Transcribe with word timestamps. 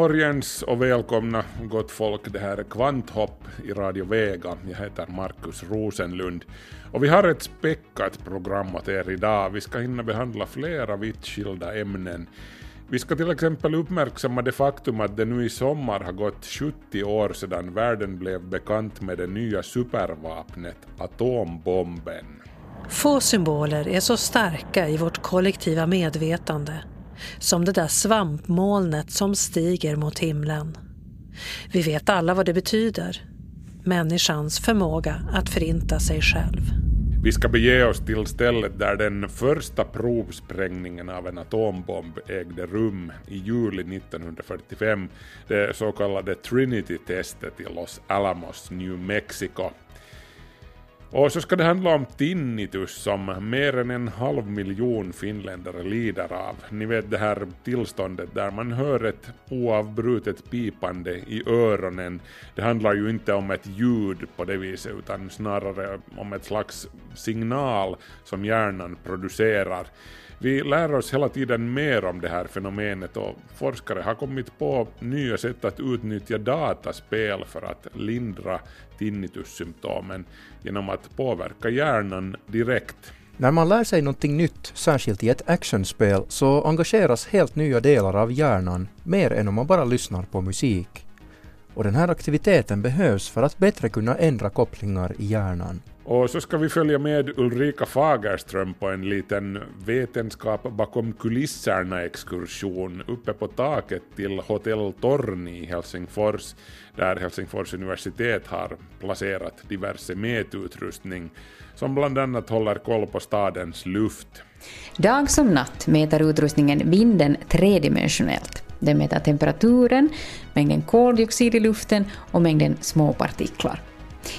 Morgens 0.00 0.62
och 0.62 0.82
välkomna 0.82 1.44
gott 1.62 1.90
folk. 1.90 2.32
Det 2.32 2.38
här 2.38 2.56
är 2.56 2.62
Kvanthopp 2.62 3.44
i 3.64 3.72
Radio 3.72 4.04
Vega. 4.04 4.56
Jag 4.68 4.76
heter 4.76 5.06
Markus 5.06 5.62
Rosenlund. 5.62 6.44
Och 6.92 7.04
vi 7.04 7.08
har 7.08 7.28
ett 7.28 7.42
späckat 7.42 8.24
program 8.24 8.76
åt 8.76 8.88
er 8.88 9.10
idag. 9.10 9.50
Vi 9.50 9.60
ska 9.60 9.78
hinna 9.78 10.02
behandla 10.02 10.46
flera 10.46 10.96
vitt 10.96 11.26
skilda 11.26 11.80
ämnen. 11.80 12.28
Vi 12.88 12.98
ska 12.98 13.16
till 13.16 13.30
exempel 13.30 13.74
uppmärksamma 13.74 14.42
det 14.42 14.52
faktum 14.52 15.00
att 15.00 15.16
det 15.16 15.24
nu 15.24 15.44
i 15.44 15.50
sommar 15.50 16.00
har 16.00 16.12
gått 16.12 16.44
70 16.46 17.04
år 17.04 17.32
sedan 17.32 17.74
världen 17.74 18.18
blev 18.18 18.42
bekant 18.42 19.00
med 19.00 19.18
det 19.18 19.26
nya 19.26 19.62
supervapnet 19.62 20.78
atombomben. 20.98 22.42
Få 22.88 23.20
symboler 23.20 23.88
är 23.88 24.00
så 24.00 24.16
starka 24.16 24.88
i 24.88 24.96
vårt 24.96 25.22
kollektiva 25.22 25.86
medvetande 25.86 26.74
som 27.38 27.64
det 27.64 27.72
där 27.72 27.88
svampmolnet 27.88 29.10
som 29.10 29.34
stiger 29.34 29.96
mot 29.96 30.18
himlen. 30.18 30.78
Vi 31.72 31.82
vet 31.82 32.08
alla 32.08 32.34
vad 32.34 32.46
det 32.46 32.54
betyder. 32.54 33.24
Människans 33.84 34.60
förmåga 34.60 35.22
att 35.32 35.50
förinta 35.50 36.00
sig 36.00 36.20
själv. 36.20 36.60
Vi 37.22 37.32
ska 37.32 37.48
bege 37.48 37.84
oss 37.84 38.00
till 38.00 38.26
stället 38.26 38.78
där 38.78 38.96
den 38.96 39.28
första 39.28 39.84
provsprängningen 39.84 41.08
av 41.08 41.28
en 41.28 41.38
atombomb 41.38 42.18
ägde 42.28 42.66
rum 42.66 43.12
i 43.28 43.36
juli 43.36 43.96
1945, 43.96 45.08
det 45.48 45.76
så 45.76 45.92
kallade 45.92 46.34
Trinity-testet 46.34 47.60
i 47.60 47.74
Los 47.74 48.00
Alamos, 48.06 48.70
New 48.70 48.98
Mexico. 48.98 49.70
Och 51.12 51.32
så 51.32 51.40
ska 51.40 51.56
det 51.56 51.64
handla 51.64 51.94
om 51.94 52.06
tinnitus 52.06 52.94
som 52.94 53.50
mer 53.50 53.76
än 53.76 53.90
en 53.90 54.08
halv 54.08 54.46
miljon 54.46 55.12
finländare 55.12 55.82
lider 55.82 56.32
av. 56.32 56.56
Ni 56.70 56.86
vet 56.86 57.10
det 57.10 57.18
här 57.18 57.46
tillståndet 57.64 58.34
där 58.34 58.50
man 58.50 58.72
hör 58.72 59.04
ett 59.04 59.30
oavbrutet 59.48 60.50
pipande 60.50 61.10
i 61.10 61.42
öronen. 61.46 62.20
Det 62.54 62.62
handlar 62.62 62.94
ju 62.94 63.10
inte 63.10 63.32
om 63.32 63.50
ett 63.50 63.66
ljud 63.66 64.18
på 64.36 64.44
det 64.44 64.56
viset 64.56 64.92
utan 64.98 65.30
snarare 65.30 66.00
om 66.16 66.32
ett 66.32 66.44
slags 66.44 66.88
signal 67.14 67.96
som 68.24 68.44
hjärnan 68.44 68.96
producerar. 69.04 69.86
Vi 70.42 70.62
lär 70.62 70.94
oss 70.94 71.14
hela 71.14 71.28
tiden 71.28 71.72
mer 71.72 72.04
om 72.04 72.20
det 72.20 72.28
här 72.28 72.44
fenomenet 72.44 73.16
och 73.16 73.36
forskare 73.54 74.00
har 74.00 74.14
kommit 74.14 74.58
på 74.58 74.88
nya 74.98 75.38
sätt 75.38 75.64
att 75.64 75.80
utnyttja 75.80 76.38
dataspel 76.38 77.44
för 77.44 77.62
att 77.62 77.86
lindra 77.92 78.60
tinnitussymptomen 78.98 80.24
genom 80.62 80.88
att 80.88 81.16
påverka 81.16 81.68
hjärnan 81.68 82.36
direkt. 82.46 83.12
När 83.36 83.50
man 83.50 83.68
lär 83.68 83.84
sig 83.84 84.02
någonting 84.02 84.36
nytt, 84.36 84.72
särskilt 84.74 85.22
i 85.22 85.28
ett 85.28 85.48
actionspel, 85.50 86.22
så 86.28 86.64
engageras 86.64 87.26
helt 87.26 87.56
nya 87.56 87.80
delar 87.80 88.16
av 88.16 88.32
hjärnan, 88.32 88.88
mer 89.02 89.32
än 89.32 89.48
om 89.48 89.54
man 89.54 89.66
bara 89.66 89.84
lyssnar 89.84 90.22
på 90.22 90.40
musik. 90.40 91.06
Och 91.74 91.84
den 91.84 91.94
här 91.94 92.08
aktiviteten 92.08 92.82
behövs 92.82 93.28
för 93.28 93.42
att 93.42 93.58
bättre 93.58 93.88
kunna 93.88 94.16
ändra 94.16 94.50
kopplingar 94.50 95.14
i 95.18 95.24
hjärnan. 95.24 95.80
Och 96.10 96.30
så 96.30 96.40
ska 96.40 96.56
vi 96.56 96.68
följa 96.68 96.98
med 96.98 97.38
Ulrika 97.38 97.86
Fagerström 97.86 98.74
på 98.74 98.88
en 98.88 99.08
liten 99.08 99.58
vetenskap 99.84 100.62
bakom 100.62 101.12
kulisserna-exkursion 101.12 103.02
uppe 103.06 103.32
på 103.32 103.46
taket 103.46 104.02
till 104.16 104.38
Hotell 104.38 104.92
Torni 105.00 105.58
i 105.58 105.66
Helsingfors, 105.66 106.54
där 106.96 107.16
Helsingfors 107.16 107.74
universitet 107.74 108.46
har 108.46 108.76
placerat 109.00 109.54
diverse 109.68 110.14
mätutrustning 110.14 111.30
som 111.74 111.94
bland 111.94 112.18
annat 112.18 112.50
håller 112.50 112.74
koll 112.74 113.06
på 113.06 113.20
stadens 113.20 113.86
luft. 113.86 114.42
Dag 114.96 115.30
som 115.30 115.46
natt 115.46 115.86
mäter 115.86 116.30
utrustningen 116.30 116.90
vinden 116.90 117.36
tredimensionellt. 117.48 118.62
Den 118.78 118.98
mäter 118.98 119.18
temperaturen, 119.20 120.08
mängden 120.54 120.82
koldioxid 120.82 121.54
i 121.54 121.60
luften 121.60 122.04
och 122.30 122.42
mängden 122.42 122.76
småpartiklar. 122.80 123.89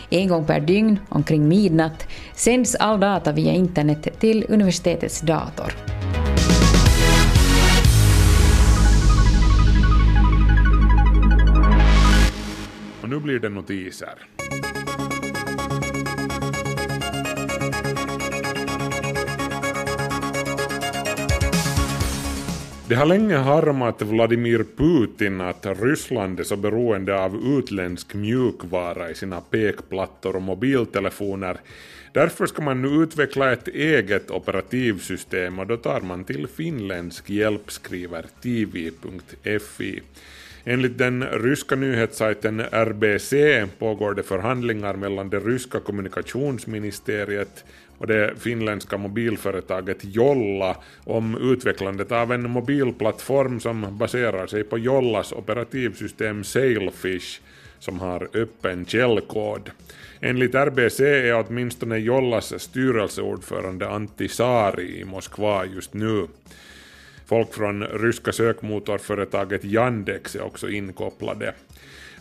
En 0.09 0.27
gång 0.27 0.45
per 0.45 0.59
dygn, 0.59 0.99
omkring 1.09 1.47
midnatt, 1.47 2.07
sänds 2.35 2.75
all 2.75 2.99
data 2.99 3.31
via 3.31 3.51
internet 3.53 4.19
till 4.19 4.45
universitetets 4.49 5.21
dator. 5.21 5.73
Och 13.01 13.09
nu 13.09 13.19
blir 13.19 13.39
det 13.39 13.49
notiser. 13.49 14.27
Det 22.91 22.95
har 22.95 23.05
länge 23.05 23.35
harmat 23.35 24.01
Vladimir 24.01 24.65
Putin 24.77 25.41
att 25.41 25.65
Ryssland 25.65 26.39
är 26.39 26.43
så 26.43 26.55
beroende 26.55 27.19
av 27.19 27.35
utländsk 27.35 28.13
mjukvara 28.13 29.09
i 29.09 29.15
sina 29.15 29.41
pekplattor 29.41 30.35
och 30.35 30.41
mobiltelefoner. 30.41 31.57
Därför 32.13 32.45
ska 32.45 32.61
man 32.61 32.81
nu 32.81 32.87
utveckla 32.87 33.51
ett 33.51 33.67
eget 33.67 34.31
operativsystem 34.31 35.59
och 35.59 35.67
då 35.67 35.77
tar 35.77 36.01
man 36.01 36.23
till 36.23 36.47
finländsk 36.47 37.29
hjälp, 37.29 37.71
skriver 37.71 38.25
tv.fi. 38.43 40.01
Enligt 40.63 40.97
den 40.97 41.23
ryska 41.23 41.75
nyhetssajten 41.75 42.59
RBC 42.71 43.33
pågår 43.79 44.13
det 44.13 44.23
förhandlingar 44.23 44.93
mellan 44.93 45.29
det 45.29 45.39
ryska 45.39 45.79
kommunikationsministeriet 45.79 47.65
och 48.01 48.07
det 48.07 48.33
finländska 48.39 48.97
mobilföretaget 48.97 49.97
Jolla 50.01 50.77
om 51.03 51.37
utvecklandet 51.51 52.11
av 52.11 52.31
en 52.31 52.49
mobilplattform 52.49 53.59
som 53.59 53.97
baserar 53.97 54.47
sig 54.47 54.63
på 54.63 54.77
Jollas 54.77 55.31
operativsystem 55.31 56.43
Sailfish 56.43 57.41
som 57.79 57.99
har 57.99 58.27
öppen 58.33 58.85
källkod. 58.85 59.71
Enligt 60.19 60.55
RBC 60.55 60.99
är 60.99 61.45
åtminstone 61.47 61.97
Jollas 61.97 62.61
styrelseordförande 62.63 63.89
Antti 63.89 64.27
Saari 64.27 64.99
i 64.99 65.05
Moskva 65.05 65.65
just 65.65 65.93
nu. 65.93 66.27
Folk 67.25 67.53
från 67.53 67.83
ryska 67.83 68.31
sökmotorföretaget 68.31 69.65
Yandex 69.65 70.35
är 70.35 70.41
också 70.41 70.69
inkopplade. 70.69 71.53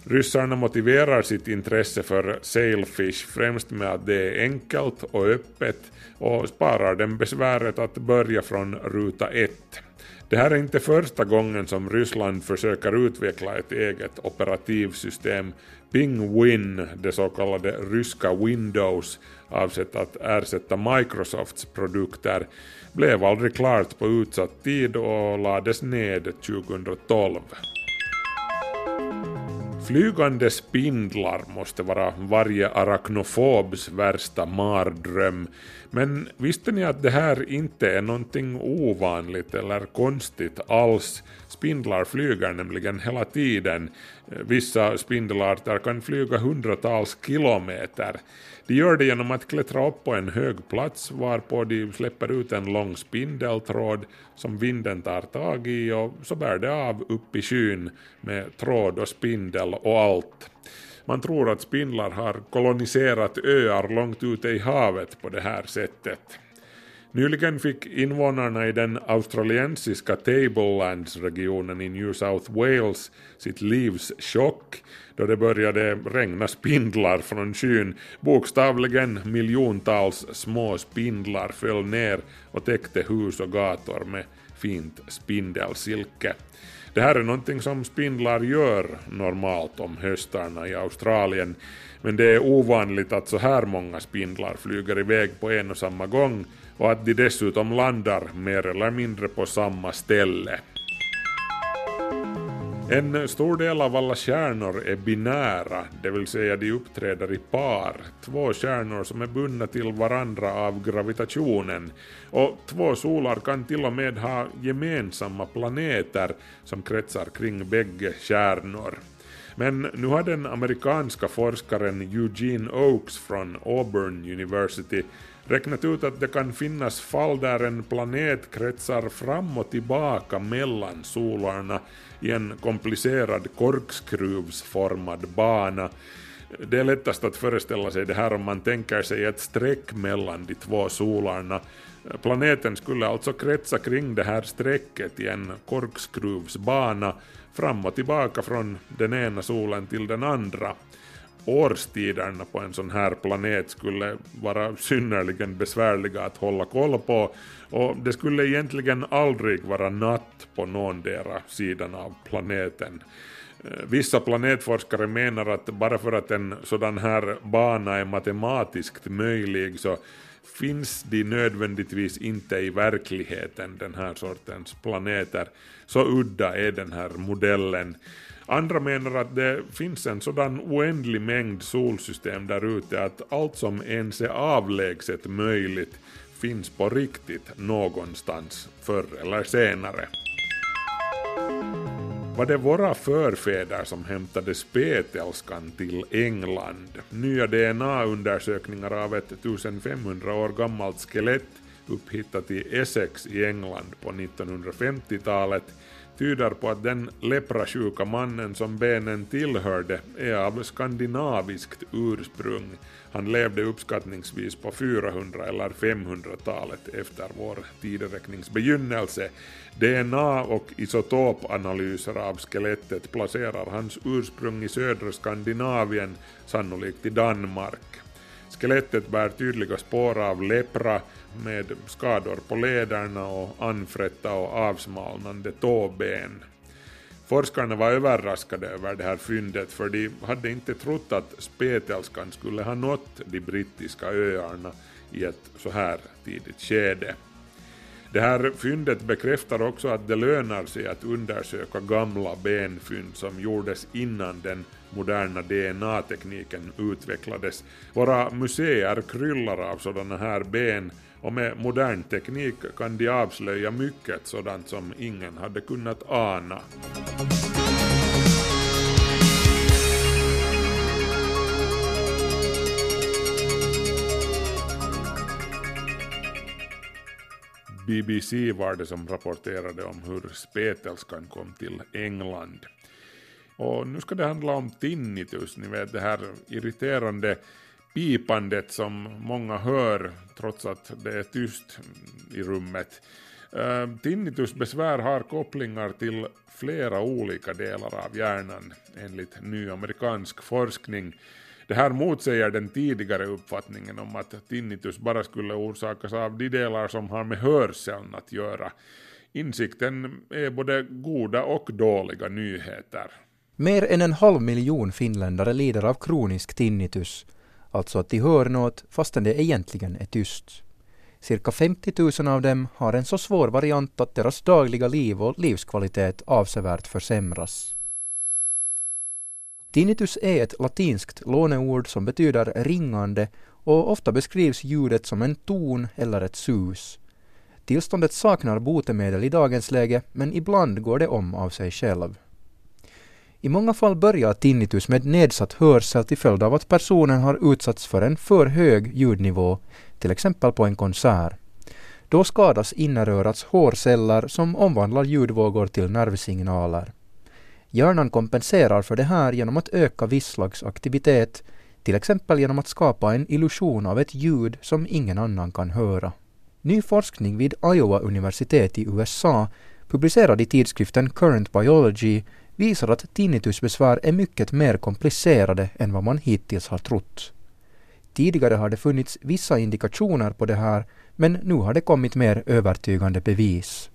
Ryssarna 0.05 0.57
motiverar 0.57 1.23
sitt 1.23 1.49
intresse 1.49 2.03
för 2.03 2.39
Sailfish 2.43 3.27
främst 3.27 3.71
med 3.71 3.89
att 3.89 4.07
det 4.07 4.15
är 4.15 4.43
enkelt 4.43 5.03
och 5.03 5.27
öppet 5.27 5.79
och 6.19 6.49
sparar 6.49 6.95
dem 6.95 7.17
besväret 7.17 7.79
att 7.79 7.95
börja 7.95 8.43
från 8.43 8.75
ruta 8.75 9.29
1. 9.29 9.51
Det 10.29 10.37
här 10.37 10.51
är 10.51 10.57
inte 10.57 10.81
första 10.81 11.25
gången 11.25 11.67
som 11.67 11.91
Ryssland 11.91 12.45
försöker 12.45 13.07
utveckla 13.07 13.59
ett 13.59 13.73
eget 13.73 14.19
operativsystem. 14.23 15.53
Pingwin, 15.93 16.87
det 16.97 17.13
så 17.13 17.29
kallade 17.29 17.73
ryska 17.73 18.35
Windows, 18.35 19.19
avsett 19.49 19.97
att 19.97 20.17
ersätta 20.21 20.77
Microsofts 20.77 21.65
produkter, 21.65 22.47
blev 22.93 23.25
aldrig 23.25 23.55
klart 23.55 23.99
på 23.99 24.07
utsatt 24.07 24.65
tid 24.65 24.97
och 24.97 25.39
lades 25.39 25.83
ned 25.83 26.33
2012. 26.47 27.41
Flygande 29.91 30.51
spindlar 30.51 31.43
måste 31.55 31.83
vara 31.83 32.15
varje 32.19 32.69
arachnofobs 32.69 33.89
värsta 33.89 34.47
mardröm. 34.47 35.49
Men 35.91 36.29
visste 36.37 36.73
ni 36.73 36.85
att 36.85 37.03
det 37.03 37.11
här 37.11 37.51
inte 37.51 37.91
är 37.91 38.03
någonting 38.03 38.61
ovanligt 38.61 39.55
eller 39.55 39.81
konstigt 39.81 40.61
alls? 40.69 41.23
Spindlar 41.49 42.05
flyger 42.05 42.53
nämligen 42.53 43.01
hela 43.01 43.25
tiden. 43.25 43.91
Eh, 44.31 44.39
vissa 44.47 44.99
spindelarter 44.99 45.79
kan 45.79 46.03
flyga 46.03 46.39
hundratals 46.39 47.19
kilometer. 47.27 48.17
De 48.67 48.75
gör 48.75 48.97
det 48.97 49.05
genom 49.05 49.31
att 49.31 49.49
klättra 49.49 49.89
upp 49.89 50.05
på 50.05 50.15
en 50.15 50.29
hög 50.29 50.69
plats 50.69 51.11
varpå 51.11 51.65
de 51.65 51.93
släpper 51.93 52.33
ut 52.33 52.53
en 52.53 52.73
lång 52.73 52.97
spindeltråd 52.97 54.07
som 54.37 54.59
vinden 54.59 55.03
tar 55.03 55.21
tag 55.23 55.67
i 55.67 55.93
och 55.93 56.15
så 56.23 56.35
bär 56.35 56.59
det 56.59 56.73
av 56.73 57.05
upp 57.09 57.37
i 57.37 57.43
skyn 57.43 57.91
med 58.21 58.57
tråd 58.57 58.99
och 58.99 59.09
spindel 59.09 59.75
och 59.75 60.01
allt. 60.01 60.51
Man 61.05 61.21
tror 61.21 61.51
att 61.51 61.61
spindlar 61.61 62.11
har 62.11 62.43
koloniserat 62.51 63.39
öar 63.39 63.89
långt 63.89 64.23
ute 64.23 64.49
i 64.49 64.59
havet 64.59 65.23
på 65.23 65.29
det 65.29 65.41
här 65.41 65.63
sättet. 65.63 66.21
Nyligen 67.13 67.59
fick 67.59 67.87
invånarna 67.87 68.69
i 68.69 68.73
den 68.73 68.99
australiensiska 69.07 70.17
Tablelands-regionen 70.17 71.81
i 71.81 71.89
New 71.89 72.13
South 72.13 72.53
Wales 72.53 73.11
sitt 73.39 73.61
livs 73.61 74.13
chock 74.19 74.83
då 75.17 75.27
det 75.27 75.37
började 75.37 75.95
regna 75.95 76.49
spindlar 76.49 77.19
från 77.19 77.55
skyn. 77.55 77.95
Bokstavligen 78.21 79.21
miljontals 79.25 80.27
små 80.33 80.79
spindlar 80.79 81.49
föll 81.49 81.85
ner 81.85 82.21
och 82.51 82.65
täckte 82.65 83.05
hus 83.09 83.41
och 83.41 83.53
gator 83.53 84.05
med 84.05 84.25
fint 84.59 85.01
spindelsilke. 85.09 86.35
Det 86.95 87.01
här 87.01 87.15
är 87.15 87.23
någonting 87.23 87.61
som 87.61 87.85
spindlar 87.85 88.41
gör 88.41 88.87
normalt 89.11 89.81
om 89.81 89.97
höstarna 89.97 90.69
i 90.69 90.75
Australien, 90.75 91.55
men 92.03 92.17
det 92.17 92.25
är 92.25 92.43
ovanligt 92.43 93.13
att 93.13 93.29
så 93.29 93.39
här 93.39 93.63
många 93.63 94.01
spindlar 94.01 94.57
flyger 94.57 94.99
iväg 94.99 95.31
på 95.41 95.51
en 95.51 95.71
och 95.71 95.77
samma 95.77 96.07
gång 96.07 96.45
och 96.81 96.93
att 96.93 97.05
de 97.05 97.15
dessutom 97.15 97.73
landar 97.73 98.23
mer 98.35 98.67
eller 98.67 98.91
mindre 98.91 99.29
på 99.29 99.47
samma 99.47 99.93
ställe. 99.93 100.61
En 102.91 103.29
stor 103.29 103.57
del 103.57 103.81
av 103.81 103.97
alla 103.97 104.15
stjärnor 104.15 104.83
är 104.87 104.97
binära, 104.97 105.85
det 106.03 106.11
vill 106.11 106.27
säga 106.27 106.57
de 106.57 106.73
uppträder 106.73 107.33
i 107.33 107.39
par, 107.39 107.97
två 108.25 108.53
stjärnor 108.53 109.05
som 109.05 109.23
är 109.23 109.27
bundna 109.27 109.67
till 109.67 109.93
varandra 109.93 110.53
av 110.53 110.85
gravitationen, 110.85 111.93
och 112.31 112.59
två 112.67 112.95
solar 112.95 113.37
kan 113.37 113.65
till 113.65 113.85
och 113.85 113.93
med 113.93 114.19
ha 114.19 114.47
gemensamma 114.63 115.47
planeter 115.47 116.33
som 116.65 116.83
kretsar 116.83 117.25
kring 117.35 117.69
bägge 117.69 118.13
stjärnor. 118.13 118.99
Men 119.61 119.91
nu 119.95 120.07
har 120.07 120.23
den 120.23 120.47
amerikanska 120.47 121.29
forskaren 121.29 122.01
Eugene 122.03 122.71
Oakes 122.71 123.19
från 123.19 123.59
Auburn 123.67 124.33
University 124.33 125.03
räknat 125.45 125.85
ut 125.85 126.05
att 126.05 126.21
det 126.21 126.29
kan 126.29 126.53
finnas 126.53 127.01
fall 127.01 127.41
där 127.41 127.61
en 127.65 127.83
planet 127.83 128.51
kretsar 128.51 129.09
fram 129.09 129.59
och 129.59 129.71
tillbaka 129.71 130.39
mellan 130.39 131.05
solarna 131.05 131.81
i 132.21 132.31
en 132.31 132.53
komplicerad 132.61 133.49
korkskruvsformad 133.57 135.29
bana. 135.29 135.91
Det 136.59 136.79
är 136.79 136.85
lättast 136.85 137.25
att 137.25 137.37
föreställa 137.37 137.91
sig 137.91 138.07
det 138.07 138.15
här 138.15 138.33
om 138.33 138.43
man 138.43 138.61
tänker 138.61 139.03
sig 139.03 139.25
ett 139.25 139.41
streck 139.41 139.93
mellan 139.95 140.47
de 140.47 140.55
två 140.55 140.89
solarna. 140.89 141.61
Planeten 142.23 142.77
skulle 142.77 143.07
alltså 143.07 143.33
kretsa 143.33 143.79
kring 143.79 144.15
det 144.15 144.25
här 144.25 144.43
strecket 144.43 145.21
i 145.21 145.29
en 145.29 145.53
korkskruvsbana 145.69 147.15
fram 147.61 147.87
och 147.87 147.95
tillbaka 147.95 148.43
från 148.43 148.79
den 148.89 149.13
ena 149.13 149.43
solen 149.43 149.87
till 149.87 150.07
den 150.07 150.23
andra 150.23 150.75
årstiderna 151.45 152.45
på 152.53 152.61
en 152.61 152.73
sån 152.73 152.91
här 152.91 153.11
planet 153.11 153.71
skulle 153.71 154.17
vara 154.43 154.77
synnerligen 154.77 155.57
besvärliga 155.57 156.23
att 156.23 156.37
hålla 156.37 156.65
koll 156.65 156.99
på 156.99 157.35
och 157.71 157.97
det 157.97 158.13
skulle 158.13 158.47
egentligen 158.47 159.07
aldrig 159.11 159.65
vara 159.65 159.91
natt 159.91 160.49
på 160.55 160.67
någondera 160.67 161.43
sidan 161.47 161.95
av 161.95 162.15
planeten. 162.29 163.03
Eh, 163.65 163.71
vissa 163.89 164.21
planetforskare 164.21 165.07
menar 165.07 165.47
att 165.47 165.67
bara 165.67 165.99
för 165.99 166.13
att 166.13 166.31
en 166.31 166.55
sådan 166.63 166.99
här 166.99 167.37
bana 167.43 167.97
är 167.97 168.05
matematiskt 168.05 169.07
möjlig 169.07 169.81
så 169.81 169.97
finns 170.61 171.03
de 171.03 171.25
nödvändigtvis 171.25 172.19
inte 172.19 172.57
i 172.57 172.71
verkligheten, 172.71 173.77
den 173.79 173.95
här 173.95 174.15
sortens 174.15 174.77
planeter. 174.83 175.49
Så 175.87 176.07
udda 176.07 176.57
är 176.57 176.73
den 176.73 176.93
här 176.93 177.09
modellen. 177.09 177.97
Andra 178.47 178.81
menar 178.81 179.15
att 179.15 179.37
det 179.37 179.63
finns 179.73 180.07
en 180.07 180.21
sådan 180.21 180.61
oändlig 180.61 181.21
mängd 181.21 181.63
solsystem 181.63 182.47
där 182.47 182.79
ute 182.79 183.05
att 183.05 183.33
allt 183.33 183.57
som 183.57 183.83
ens 183.83 184.21
är 184.21 184.29
avlägset 184.29 185.27
möjligt 185.27 185.99
finns 186.41 186.69
på 186.71 186.89
riktigt 186.89 187.59
någonstans 187.59 188.69
förr 188.83 189.07
eller 189.23 189.45
senare. 189.45 190.09
Var 192.41 192.47
det 192.47 192.57
våra 192.57 192.95
förfäder 192.95 193.85
som 193.85 194.05
hämtade 194.05 194.55
spetälskan 194.55 195.71
till 195.77 196.05
England? 196.11 196.89
Nya 197.11 197.47
DNA-undersökningar 197.47 198.91
av 198.91 199.15
ett 199.15 199.33
1500 199.33 200.35
år 200.35 200.49
gammalt 200.49 201.11
skelett 201.11 201.49
upphittat 201.87 202.51
i 202.51 202.77
Essex 202.77 203.27
i 203.27 203.45
England 203.45 203.95
på 204.01 204.13
1950-talet 204.13 205.63
tyder 206.21 206.51
på 206.51 206.71
att 206.71 206.83
den 206.83 207.11
leprasjuka 207.21 208.05
mannen 208.05 208.55
som 208.55 208.79
benen 208.79 209.27
tillhörde 209.27 210.01
är 210.19 210.35
av 210.35 210.63
skandinaviskt 210.63 211.83
ursprung. 211.93 212.71
Han 213.13 213.33
levde 213.33 213.63
uppskattningsvis 213.63 214.55
på 214.55 214.73
400 214.73 215.47
eller 215.47 215.69
500-talet 215.69 216.89
efter 216.89 217.27
vår 217.39 217.59
tideräknings 217.81 218.51
begynnelse. 218.51 219.29
DNA 219.75 220.43
och 220.43 220.67
isotopanalyser 220.77 222.19
av 222.19 222.37
skelettet 222.39 223.13
placerar 223.13 223.71
hans 223.71 223.99
ursprung 224.05 224.63
i 224.63 224.69
södra 224.69 225.13
Skandinavien, 225.13 226.17
sannolikt 226.47 227.07
i 227.07 227.11
Danmark. 227.11 228.01
Skelettet 228.59 229.09
bär 229.09 229.29
tydliga 229.29 229.77
spår 229.77 230.19
av 230.19 230.43
lepra 230.43 231.01
med 231.45 231.73
skador 231.87 232.39
på 232.49 232.57
lederna 232.57 233.27
och 233.27 233.57
anfrätta 233.59 234.33
och 234.33 234.53
avsmalnande 234.53 235.53
tåben. 235.53 236.45
Forskarna 237.27 237.75
var 237.75 237.91
överraskade 237.91 238.67
över 238.67 238.95
det 238.95 239.05
här 239.05 239.17
fyndet 239.17 239.73
för 239.73 239.89
de 239.89 240.11
hade 240.23 240.51
inte 240.51 240.75
trott 240.75 241.13
att 241.13 241.35
spetälskan 241.39 242.33
skulle 242.33 242.63
ha 242.63 242.75
nått 242.75 243.21
de 243.25 243.41
brittiska 243.41 244.07
öarna 244.07 244.73
i 245.13 245.25
ett 245.25 245.51
så 245.59 245.71
här 245.71 245.99
tidigt 246.25 246.61
skede. 246.61 247.15
Det 248.13 248.21
här 248.21 248.53
fyndet 248.57 249.03
bekräftar 249.03 249.63
också 249.63 249.89
att 249.89 250.09
det 250.09 250.17
lönar 250.17 250.65
sig 250.65 250.87
att 250.87 251.05
undersöka 251.05 251.81
gamla 251.81 252.37
benfynd 252.37 253.17
som 253.17 253.41
gjordes 253.41 253.87
innan 253.93 254.41
den 254.41 254.65
moderna 254.91 255.43
DNA-tekniken 255.43 256.73
utvecklades. 256.79 257.65
Våra 257.93 258.31
museer 258.31 259.03
kryllar 259.09 259.59
av 259.59 259.77
sådana 259.77 260.17
här 260.17 260.45
ben 260.45 260.91
och 261.21 261.33
med 261.33 261.57
modern 261.59 262.03
teknik 262.03 262.55
kan 262.77 262.97
de 262.97 263.09
avslöja 263.09 263.71
mycket 263.71 264.27
sådant 264.27 264.69
som 264.69 264.95
ingen 264.99 265.37
hade 265.37 265.61
kunnat 265.61 266.11
ana. 266.11 266.61
BBC 277.87 278.53
var 278.53 278.75
det 278.75 278.87
som 278.87 279.09
rapporterade 279.09 279.85
om 279.85 280.03
hur 280.07 280.29
spetälskan 280.35 281.27
kom 281.27 281.55
till 281.59 281.83
England. 281.93 282.67
Och 283.57 283.87
nu 283.87 284.01
ska 284.01 284.15
det 284.15 284.25
handla 284.25 284.53
om 284.53 284.71
tinnitus, 284.71 285.57
ni 285.57 285.69
vet 285.69 285.93
det 285.93 286.01
här 286.01 286.21
irriterande 286.49 287.37
pipandet 287.95 288.73
som 288.73 289.09
många 289.21 289.59
hör 289.59 290.13
trots 290.37 290.67
att 290.67 290.93
det 291.05 291.19
är 291.19 291.23
tyst 291.23 291.79
i 292.35 292.43
rummet. 292.43 293.03
Eh, 293.53 293.97
tinnitusbesvär 294.03 294.99
har 294.99 295.21
kopplingar 295.21 295.91
till 295.91 296.27
flera 296.55 297.01
olika 297.01 297.53
delar 297.53 297.95
av 297.95 298.17
hjärnan 298.17 298.73
enligt 299.05 299.43
ny 299.43 299.71
amerikansk 299.71 300.43
forskning. 300.43 301.15
Det 301.67 301.75
här 301.75 301.91
motsäger 301.91 302.51
den 302.51 302.69
tidigare 302.69 303.27
uppfattningen 303.27 303.99
om 303.99 304.17
att 304.17 304.49
tinnitus 304.49 304.99
bara 304.99 305.25
skulle 305.25 305.55
orsakas 305.55 306.13
av 306.13 306.39
de 306.39 306.49
delar 306.49 306.89
som 306.89 307.11
har 307.11 307.25
med 307.25 307.39
hörseln 307.39 308.15
att 308.15 308.33
göra. 308.33 308.73
Insikten 309.33 310.21
är 310.31 310.51
både 310.51 310.83
goda 310.83 311.43
och 311.43 311.71
dåliga 311.73 312.29
nyheter. 312.29 313.11
Mer 313.57 313.85
än 313.93 314.03
en 314.03 314.13
halv 314.13 314.43
miljon 314.43 314.93
finländare 314.93 315.53
lider 315.53 315.85
av 315.85 315.95
kronisk 315.95 316.55
tinnitus, 316.55 317.27
alltså 317.71 317.99
att 317.99 318.09
de 318.09 318.21
hör 318.21 318.47
något 318.47 318.85
fastän 318.89 319.25
det 319.25 319.43
egentligen 319.43 319.97
är 319.97 320.07
tyst. 320.07 320.63
Cirka 321.21 321.51
50 321.51 322.23
000 322.23 322.29
av 322.29 322.43
dem 322.43 322.69
har 322.75 322.93
en 322.93 323.05
så 323.05 323.19
svår 323.19 323.49
variant 323.49 324.01
att 324.01 324.15
deras 324.15 324.43
dagliga 324.43 324.89
liv 324.89 325.23
och 325.23 325.39
livskvalitet 325.39 326.23
avsevärt 326.27 326.87
försämras. 326.87 327.75
Tinnitus 329.71 330.19
är 330.23 330.43
ett 330.43 330.55
latinskt 330.61 331.27
låneord 331.27 331.89
som 331.89 332.05
betyder 332.05 332.53
ringande 332.65 333.29
och 333.47 333.91
ofta 333.93 334.13
beskrivs 334.13 334.65
ljudet 334.65 335.07
som 335.07 335.23
en 335.23 335.35
ton 335.35 335.89
eller 335.97 336.21
ett 336.21 336.37
sus. 336.37 336.99
Tillståndet 337.65 338.13
saknar 338.13 338.59
botemedel 338.59 339.25
i 339.25 339.29
dagens 339.29 339.71
läge 339.71 340.03
men 340.13 340.33
ibland 340.33 340.83
går 340.83 340.99
det 340.99 341.09
om 341.09 341.35
av 341.35 341.51
sig 341.51 341.71
själv. 341.71 342.19
I 343.43 343.49
många 343.49 343.75
fall 343.75 343.97
börjar 343.97 344.33
tinnitus 344.33 344.89
med 344.89 345.05
nedsatt 345.05 345.53
hörsel 345.53 346.05
till 346.05 346.19
följd 346.19 346.43
av 346.43 346.55
att 346.55 346.69
personen 346.69 347.21
har 347.21 347.53
utsatts 347.53 347.87
för 347.87 348.03
en 348.03 348.17
för 348.17 348.47
hög 348.47 348.97
ljudnivå, 348.97 349.59
till 349.99 350.11
exempel 350.11 350.53
på 350.53 350.65
en 350.65 350.77
konsert. 350.77 351.33
Då 352.09 352.25
skadas 352.25 352.73
innerörats 352.73 353.45
hårceller 353.45 354.29
som 354.29 354.57
omvandlar 354.57 355.05
ljudvågor 355.05 355.67
till 355.67 355.91
nervsignaler. 355.91 356.93
Hjärnan 357.71 358.11
kompenserar 358.11 358.83
för 358.83 358.97
det 358.97 359.03
här 359.03 359.33
genom 359.33 359.57
att 359.57 359.69
öka 359.69 360.07
viss 360.07 360.27
slags 360.27 360.63
aktivitet, 360.63 361.43
till 361.83 361.95
exempel 361.95 362.39
genom 362.39 362.59
att 362.59 362.69
skapa 362.69 363.15
en 363.15 363.33
illusion 363.33 363.87
av 363.87 364.01
ett 364.01 364.15
ljud 364.15 364.59
som 364.61 364.87
ingen 364.91 365.19
annan 365.19 365.53
kan 365.53 365.71
höra. 365.71 366.13
Ny 366.63 366.83
forskning 366.83 367.37
vid 367.37 367.55
Iowa-universitet 367.63 368.79
i 368.79 368.83
USA 368.83 369.49
publicerad 369.89 370.41
i 370.41 370.47
tidskriften 370.47 371.11
Current 371.11 371.53
Biology 371.53 372.23
visar 372.61 372.89
att 372.89 373.15
tinnitusbesvär 373.15 374.01
är 374.03 374.13
mycket 374.13 374.53
mer 374.53 374.77
komplicerade 374.77 375.69
än 375.79 375.93
vad 375.93 376.05
man 376.05 376.19
hittills 376.19 376.69
har 376.69 376.79
trott. 376.79 377.33
Tidigare 378.13 378.55
har 378.55 378.71
det 378.71 378.77
funnits 378.77 379.19
vissa 379.21 379.59
indikationer 379.59 380.31
på 380.31 380.47
det 380.47 380.55
här 380.55 380.85
men 381.17 381.33
nu 381.33 381.55
har 381.55 381.75
det 381.75 381.81
kommit 381.81 382.15
mer 382.15 382.43
övertygande 382.47 383.21
bevis. 383.21 383.91